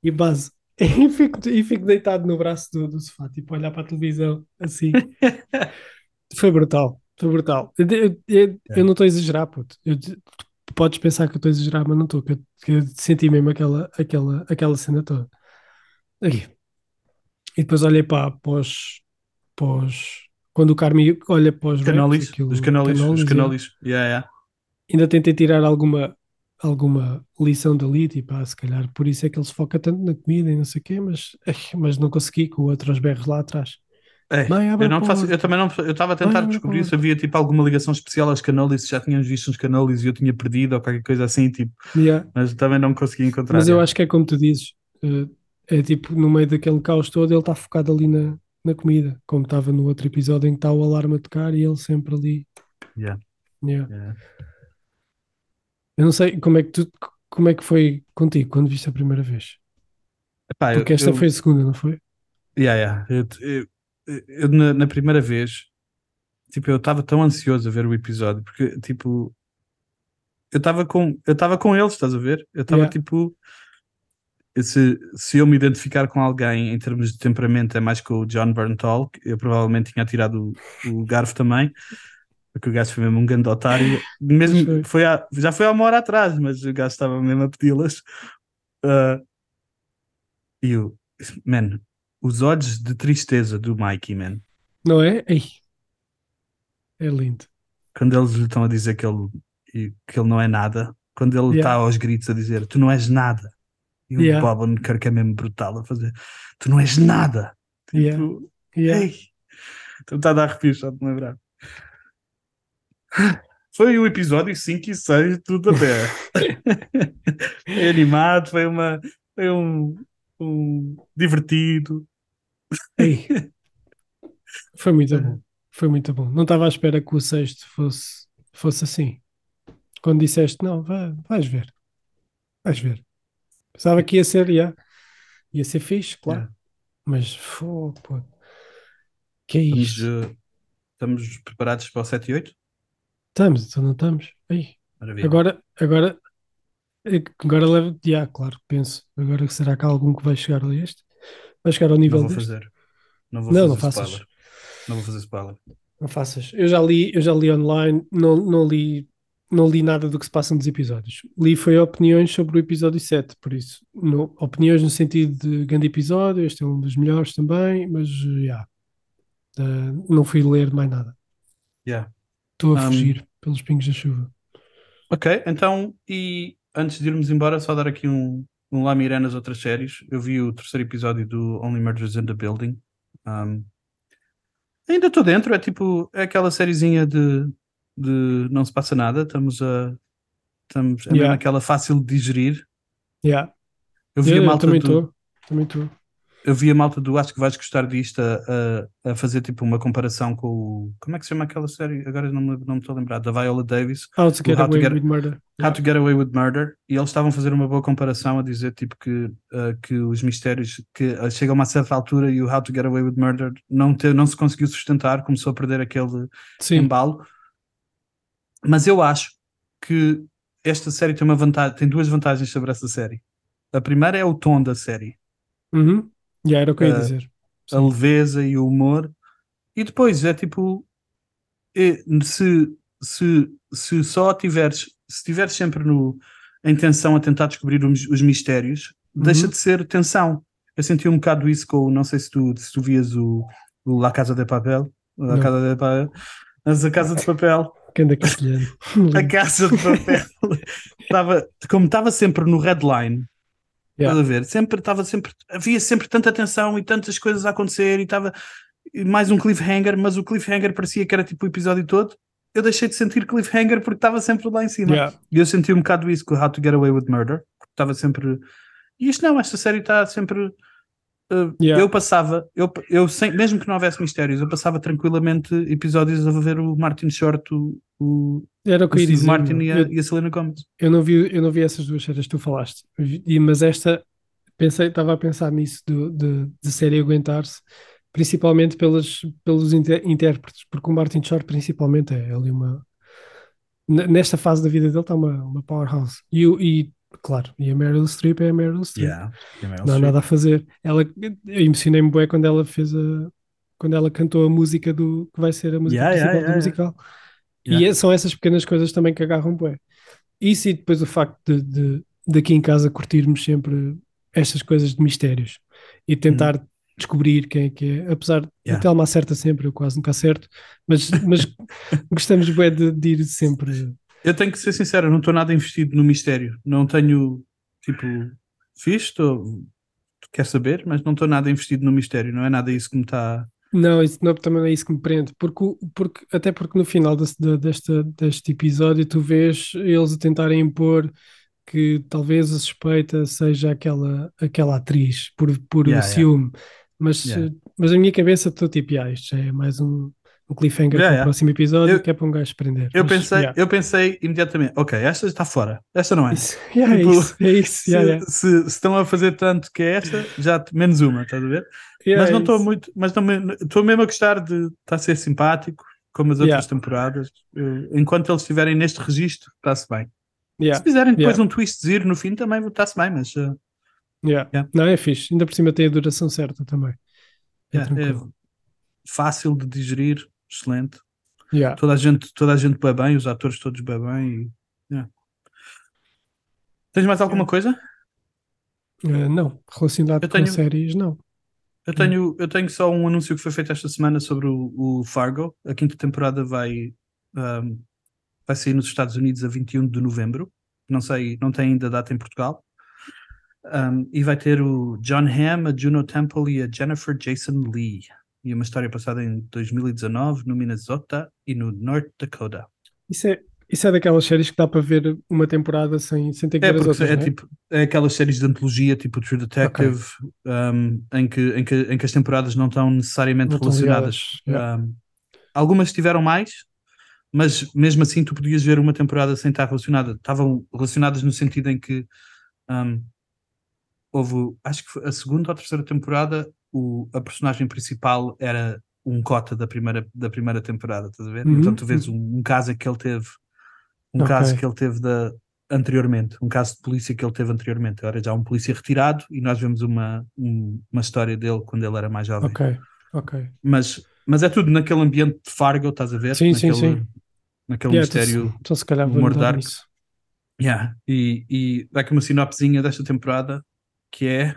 [0.03, 0.51] E base.
[0.77, 3.85] E fico, e fico deitado no braço do, do sofá, tipo, a olhar para a
[3.85, 4.91] televisão, assim.
[6.37, 7.73] Foi brutal, foi brutal.
[7.77, 9.77] Eu, eu- eu- eu não estou a exagerar, puto.
[10.75, 13.29] Podes pensar que eu estou a exagerar, mas não estou, que eu, que eu senti
[13.29, 15.29] mesmo aquela, aquela, aquela cena toda.
[16.21, 16.43] Aí.
[17.57, 19.01] E depois olhei para, para, os,
[19.55, 23.25] para os- Quando o Carmi olha para os Canolis, aquilo- os canolis, os é.
[23.25, 23.69] canolis.
[23.83, 24.29] Yeah, yeah.
[24.91, 26.15] Ainda tentei tirar alguma,
[26.61, 30.03] alguma lição dali, tipo, ah, se calhar por isso é que ele se foca tanto
[30.03, 32.91] na comida e não sei o quê, mas, ai, mas não consegui com o outro
[32.91, 33.77] aos berros lá atrás.
[34.41, 35.69] É, eu, não faço, eu também não.
[35.77, 38.89] Eu estava a tentar a descobrir se havia tipo alguma ligação especial aos canolis, se
[38.89, 42.27] já tínhamos visto uns canolis e eu tinha perdido ou qualquer coisa assim, tipo, Yeah.
[42.33, 43.57] mas também não consegui encontrar.
[43.57, 44.73] Mas eu acho que é como tu dizes,
[45.03, 45.27] eh,
[45.77, 49.43] é tipo, no meio daquele caos todo, ele está focado ali na, na comida, como
[49.43, 52.47] estava no outro episódio em que está o alarme a tocar e ele sempre ali.
[52.97, 53.19] Yeah.
[53.63, 53.87] Yeah.
[53.93, 54.15] Yeah.
[55.97, 56.91] Eu não sei como é que tu,
[57.29, 59.57] como é que foi contigo quando viste a primeira vez?
[60.51, 61.97] Epá, eu- Porque esta eu- foi a segunda, não foi?
[62.57, 63.05] Yeah, yeah.
[63.41, 63.65] Eu,
[64.07, 65.65] eu- eu na, na primeira vez,
[66.51, 69.35] tipo, eu estava tão ansioso a ver o episódio, porque, tipo,
[70.51, 72.47] eu estava com, eu estava com eles, estás a ver?
[72.53, 72.89] Eu estava, Yeah.
[72.91, 73.35] tipo,
[74.61, 78.25] se, se eu me identificar com alguém em termos de temperamento é mais com o
[78.25, 81.71] John Bernthal, que eu provavelmente tinha tirado o, o Garfo também,
[82.53, 85.05] porque o gajo foi mesmo um grande otário, mesmo, Foi.
[85.05, 88.01] há- já foi há uma hora atrás, mas o gajo estava mesmo a pedi-las.
[88.85, 89.19] Ah,
[90.61, 90.97] e eu,
[91.45, 91.79] man,
[92.25, 94.39] os olhos de tristeza do Mikey, man.
[94.83, 95.23] Não é?
[95.27, 95.43] Ei.
[96.99, 97.45] É lindo.
[97.95, 99.29] Quando eles lhe estão a dizer que ele,
[100.07, 101.83] que ele não é nada, quando ele está Yeah.
[101.85, 103.49] aos gritos a dizer tu não és nada.
[104.09, 104.41] E o Yeah.
[104.45, 106.11] Bob Odenkirk é mesmo brutal a fazer
[106.57, 107.55] tu não és nada.
[107.89, 108.45] Tipo, Yeah.
[108.75, 109.05] Yeah.
[109.05, 109.15] ei,
[109.99, 111.37] estou a dar arrepios só de me lembrar.
[113.75, 116.09] Foi o episódio 5 e 6 do The Bear.
[117.65, 118.99] foi animado, foi uma.
[119.35, 119.95] Foi um,
[120.39, 122.05] um divertido.
[122.97, 123.27] Ei.
[124.77, 125.41] Foi muito bom.
[125.71, 126.29] Foi muito bom.
[126.29, 129.21] Não estava à espera que o sexto fosse, fosse assim.
[130.01, 131.73] Quando disseste, não, vai, vais ver.
[132.63, 133.03] Vais ver.
[133.73, 134.75] Pensava que ia ser, yeah.
[135.51, 136.41] ia ser fixe, claro.
[136.41, 136.55] Yeah.
[137.05, 138.21] Mas, fô, pô.
[139.47, 140.05] Que é Estamos, isto?
[140.05, 140.35] eh,
[140.93, 142.55] estamos preparados para o 7 e 8?
[143.29, 144.33] Estamos, então não estamos.
[144.49, 144.75] Ei.
[144.99, 145.25] Maravilha.
[145.27, 146.19] Agora, agora,
[147.03, 149.03] é que agora leva, yeah, claro, penso.
[149.15, 151.04] Agora será que há algum que vai chegar a este?
[151.65, 152.45] Vai chegar ao não nível vou deste?
[152.45, 152.71] fazer.
[153.29, 154.07] Não vou Não, fazer não faças.
[154.09, 154.27] spoiler.
[154.87, 155.55] Não vou fazer spoiler.
[155.99, 156.51] Não faças.
[156.53, 159.07] Eu já li, eu já li online, não, não li,
[159.51, 161.21] não li nada do que se passa nos episódios.
[161.37, 165.87] Li foi opiniões sobre o episódio 7, por isso, no- opiniões no sentido de grande
[165.87, 168.65] episódio, este é um dos melhores também, mas já.
[169.57, 171.15] Eh, não fui ler mais nada.
[171.87, 172.11] Yeah.
[172.53, 174.29] Estou a Um, fugir pelos pingos da chuva.
[175.11, 178.43] Ok, então, e antes de irmos embora, só dar aqui um,
[178.83, 180.03] lá miré nas outras séries.
[180.09, 182.79] Eu vi o terceiro episódio do Only Murders in the Building.
[183.25, 183.63] Um,
[184.87, 187.45] ainda estou dentro, é tipo, é aquela sériezinha de,
[187.97, 189.95] de não se passa nada, estamos a.
[190.69, 191.33] Estamos, é Yeah.
[191.33, 192.65] aquela fácil de digerir.
[193.23, 193.53] Yeah.
[194.15, 195.13] Eu vi Eu, a eu malta também do, estou.
[195.47, 195.89] Também estou.
[196.45, 199.65] Eu vi a malta do Acho que vais gostar disto a, a, a fazer tipo
[199.65, 200.93] uma comparação com o.
[200.99, 202.07] Como é que se chama aquela série?
[202.07, 204.07] Agora não me, não me estou a lembrar, da Viola Davis.
[204.17, 205.39] How to get How to away Get- with murder.
[205.61, 208.43] How to Get Away with Murder e eles estavam a fazer uma boa comparação a
[208.43, 209.09] dizer tipo que,
[209.53, 212.73] uh, que os mistérios que uh, chegam a uma certa altura e o How to
[212.75, 216.27] Get Away with Murder não, te, não se conseguiu sustentar, começou a perder aquele
[216.59, 216.75] Sim.
[216.79, 217.25] embalo.
[218.65, 219.31] Mas eu acho
[219.81, 220.23] que
[220.63, 223.21] esta série tem uma vantagem, tem duas vantagens sobre essa série.
[223.71, 225.17] A primeira é o tom da série,
[225.73, 226.09] Uhum.
[226.45, 227.31] Já era o que eu ia Ah, dizer.
[227.71, 229.11] a leveza e o humor.
[229.75, 230.85] E depois é tipo,
[232.23, 232.67] se,
[233.01, 236.17] se, se só tiveres, se tiveres sempre no,
[236.63, 239.49] em tensão a tentar descobrir os, os mistérios, deixa Uhum.
[239.51, 240.43] de ser tensão.
[240.75, 243.45] Eu senti um bocado isso com, o- não sei se tu, se tu vias o,
[243.85, 245.39] o La Casa de Papel, La.
[245.39, 246.11] Casa de Papel,
[246.65, 247.71] mas a Casa de Papel,
[249.15, 250.25] a Casa de Papel,
[250.99, 253.23] estava, como estava sempre no headline,
[253.99, 254.19] Yeah.
[254.19, 254.45] estás a ver?
[254.45, 258.33] Sempre estava sempre, havia sempre tanta tensão e tantas coisas a acontecer e estava
[259.05, 262.15] mais um cliffhanger, mas o cliffhanger parecia que era tipo o episódio todo.
[262.53, 264.91] Eu deixei de sentir cliffhanger porque estava sempre lá em cima.
[264.91, 265.17] Yeah.
[265.31, 267.93] E eu senti um bocado isso com How to Get Away with Murder, porque estava
[267.93, 268.39] sempre.
[268.99, 270.51] E isto não, esta série está sempre.
[271.31, 271.81] Uh, Yeah.
[271.81, 276.31] Eu passava, eu, eu sem, mesmo que não houvesse mistérios, eu passava tranquilamente episódios a
[276.39, 279.27] ver o Martin Short, o, o, Era o que o Steve dizer.
[279.27, 280.65] Martin e a, Eu, e a Selena Gomez.
[280.79, 282.83] eu não vi, eu não vi essas duas séries que tu falaste,
[283.41, 284.03] mas esta
[284.57, 287.61] pensei, estava a pensar nisso do- de, de série aguentar-se,
[288.13, 292.81] principalmente pelas, pelos inter- intérpretes, porque o Martin Short principalmente é ali uma
[293.87, 296.17] nesta fase da vida dele está uma, uma powerhouse.
[296.31, 296.91] E, e
[297.21, 299.09] claro, e a Meryl Streep é a Meryl Streep.
[299.85, 300.65] Não há nada a fazer.
[300.83, 303.29] Ela, eu emocionei-me bué quando ela fez a
[303.77, 306.53] quando ela cantou a música do que vai ser a música Yeah, yeah, principal yeah,
[306.53, 306.95] do musical.
[307.65, 307.87] E Yeah.
[307.89, 309.77] é- são essas pequenas coisas também que agarram bué.
[310.39, 313.97] Isso e depois o facto de, de daqui em casa curtirmos sempre
[314.33, 315.59] estas coisas de mistérios
[316.07, 316.61] e tentar
[316.97, 318.51] descobrir quem é que é, apesar de Uhum.
[318.67, 318.79] Yeah.
[318.79, 320.47] a Thelma acerta sempre, eu quase nunca acerto,
[320.87, 321.45] mas, mas
[322.11, 323.93] gostamos bué de, de ir sempre
[324.25, 326.57] Eu tenho que ser sincero, não estou nada investido no mistério.
[326.65, 327.43] Não tenho,
[327.83, 328.05] tipo,
[328.77, 329.63] fiz, estou,
[330.33, 332.33] quer saber, mas não estou nada investido no mistério.
[332.33, 333.47] Não é nada isso que me está.
[333.73, 335.63] Não, isso não, também não é isso que me prende, porque,
[335.93, 340.61] porque, até porque no final desse, de- desta, deste episódio tu vês eles a tentarem
[340.61, 341.11] impor
[341.65, 346.15] que talvez a suspeita seja aquela, aquela atriz por, por Yeah, yeah.
[346.15, 346.51] ciúme,
[346.97, 347.53] mas, Yeah.
[347.77, 350.11] mas na minha cabeça estou tipo, ah, isto é mais um,
[350.49, 351.23] um cliffhanger Yeah, para o yeah.
[351.23, 352.89] próximo episódio Eu- que é para um gajo prender.
[352.93, 353.53] Eu Mas, pensei, yeah.
[353.61, 356.33] eu pensei imediatamente, ok, esta está fora, esta não é.
[356.33, 359.81] Isso, yeah, Tipo, é isso, é isso, Se, se- se estão a fazer tanto que
[359.83, 361.67] é esta, já menos uma, estás a ver?
[362.05, 363.11] Mas não é estou muito, mas
[363.61, 365.83] estou mesmo a gostar de estar a ser simpático,
[366.13, 367.31] como as outras temporadas.
[367.53, 370.07] Eu- enquanto eles estiverem neste registro, está-se bem.
[370.73, 373.57] Se fizerem depois um twistzinho no fim, também está-se bem, mas uh.
[374.73, 376.93] Não, é fixe, ainda por cima tem a duração certa também.
[377.73, 378.15] É é
[379.07, 380.25] fácil de digerir,
[380.55, 380.99] excelente.
[381.53, 381.75] Yeah.
[381.75, 384.27] Toda a gente, toda a gente bem os atores todos bem bem.
[384.89, 385.09] E, yeah.
[386.91, 387.77] Tens mais alguma coisa?
[389.03, 391.17] Eh, não, relacionado Eu com tenho- séries, não.
[391.85, 395.03] Eu tenho, eu tenho só um anúncio que foi feito esta semana sobre o, o
[395.05, 395.55] Fargo.
[395.63, 396.95] A quinta temporada vai,
[397.37, 397.79] um,
[398.47, 400.51] vai sair nos Estados Unidos a 21 de novembro.
[400.89, 402.65] Não sei, não tem ainda data em Portugal.
[403.65, 408.01] Um, e vai ter o John Hamm, a Juno Temple e a Jennifer Jason Lee.
[408.45, 412.67] E uma história passada em 2019 no Minnesota e no North Dakota.
[413.09, 413.39] Isso é,
[413.69, 416.71] isso é daquelas séries que dá para ver uma temporada sem, sem ter que É,
[416.71, 417.25] ver as outras, é não é?
[417.25, 420.03] tipo é aquelas séries de antologia, tipo True Detective,
[420.45, 424.15] um, em, que, em, que, em que as temporadas não estão necessariamente Não estão relacionadas.
[424.21, 424.83] ligadas, yeah.
[424.83, 424.95] Um,
[425.53, 426.51] algumas tiveram mais,
[427.33, 430.13] mas mesmo assim tu podias ver uma temporada sem estar relacionada.
[430.13, 432.05] Estavam relacionadas no sentido em que
[432.69, 433.03] um,
[434.11, 439.21] houve, acho que foi a segunda ou terceira temporada, o, a personagem principal era um
[439.21, 441.45] cota da primeira, da primeira temporada, estás a ver?
[441.45, 443.27] Uhum, Então tu vês um, um caso que ele teve,
[444.13, 444.23] um Ok.
[444.23, 445.31] caso que ele teve da,
[445.71, 447.99] anteriormente, um caso de polícia que ele teve anteriormente.
[448.01, 451.97] Agora já um polícia retirado e nós vemos uma, um- uma história dele quando ele
[451.97, 452.49] era mais jovem.
[452.49, 452.61] Ok,
[453.13, 453.33] ok.
[453.61, 456.35] Mas, mas é tudo naquele ambiente de Fargo, estás a ver?
[456.35, 457.07] Sim, sim, naquele, sim.
[457.67, 458.51] Naquele Yeah, mistério.
[458.51, 459.63] se- então se calhar humor dar dark.
[460.61, 460.95] Yeah.
[461.07, 463.63] E, e dá aqui uma sinopsezinha desta temporada
[464.11, 464.55] que é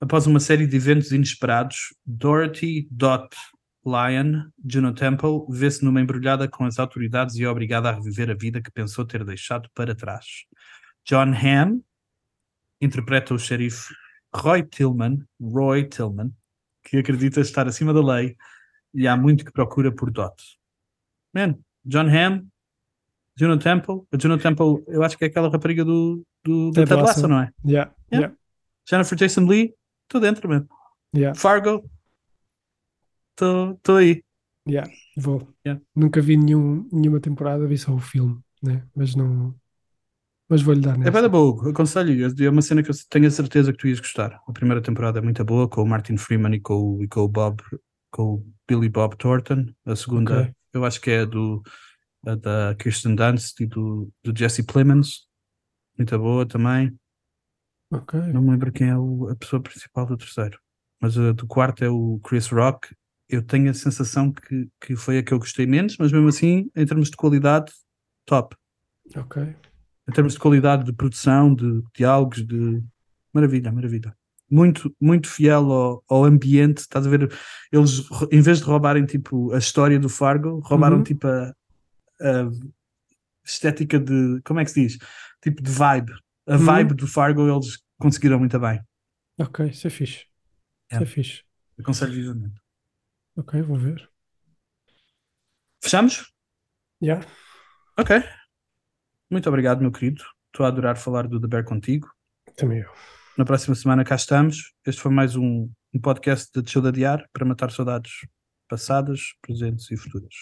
[0.00, 3.36] após uma série de eventos inesperados, Dorothy Dot
[3.84, 8.34] Lyon, Juno Temple, vê-se numa embrulhada com as autoridades e é obrigada a reviver a
[8.34, 10.26] vida que pensou ter deixado para trás.
[11.06, 11.80] John Hamm
[12.80, 13.94] interpreta o xerife
[14.34, 16.32] Roy Tillman, Roy Tillman,
[16.84, 18.36] que acredita estar acima da lei
[18.94, 20.34] e há muito que procura por Dot.
[21.34, 22.48] Man, John Hamm,
[23.36, 26.92] Juno Temple, a Juno Temple, eu acho que é aquela rapariga do, do, do Ted
[26.92, 27.06] Lasso.
[27.06, 27.50] Lasso, não é?
[27.64, 28.26] Yeah, Yeah.
[28.26, 28.36] yeah,
[28.88, 29.72] Jennifer Jason Lee,
[30.10, 30.66] estou dentro, man.
[31.14, 31.88] yeah, Fargo,
[33.32, 34.22] estou aí.
[34.68, 34.90] yeah.
[35.16, 35.48] Vou.
[35.66, 35.82] Yeah.
[35.94, 38.86] Nunca vi nenhum, nenhuma temporada, vi só o filme, né?
[38.94, 39.54] Mas não.
[40.48, 41.10] Mas vou-lhe dar É nessa.
[41.12, 42.26] bem da boa, aconselho.
[42.44, 44.40] É uma cena que eu tenho a certeza que tu ias gostar.
[44.48, 47.20] A primeira temporada é muito boa, com o Martin Freeman e com, o- e com
[47.20, 47.62] o Bob,
[48.10, 49.66] com o Billy Bob Thornton.
[49.86, 50.54] A segunda, Ok.
[50.74, 51.62] eu acho que é do
[52.26, 55.26] a da Kirsten Dunst e do, do Jesse Plemons.
[55.96, 56.98] Muito boa também.
[57.90, 58.18] Ok.
[58.32, 60.58] Não me lembro quem é o- a pessoa principal do terceiro.
[61.00, 62.94] Mas a do quarto é o Chris Rock
[63.28, 66.68] eu tenho a sensação que, que foi a que eu gostei menos, mas mesmo assim,
[66.74, 67.72] em termos de qualidade,
[68.26, 68.56] top.
[69.16, 69.40] Ok.
[70.08, 72.82] Em termos de qualidade de produção, de diálogos, de
[73.32, 74.12] maravilha, maravilha.
[74.50, 76.78] Muito, muito fiel ao, ao ambiente.
[76.78, 77.32] Estás a ver?
[77.70, 81.04] Eles, em vez de roubarem tipo a história do Fargo, roubaram Uhum.
[81.04, 81.54] tipo a,
[82.20, 82.50] a
[83.44, 84.98] estética de como é que se diz?
[85.40, 86.12] Tipo de vibe.
[86.50, 86.64] A Uhum.
[86.64, 88.80] vibe do Fargo eles conseguiram muito bem.
[89.38, 90.26] Ok, isso é fixe.
[90.90, 91.02] Isso É.
[91.02, 91.44] é fixe.
[91.78, 92.60] Aconselho vivamente.
[93.36, 94.10] Ok, vou ver.
[95.82, 96.32] Fechamos?
[97.00, 97.20] Já.
[97.98, 98.16] Ok.
[99.30, 100.22] Muito obrigado, meu querido.
[100.52, 102.08] Estou a adorar falar do The Bear contigo.
[102.56, 102.92] Também eu.
[103.38, 104.74] Na próxima semana cá estamos.
[104.84, 108.12] Este foi mais um, um podcast de Deixou de Adiar para matar saudades
[108.68, 110.34] passadas, presentes e futuras.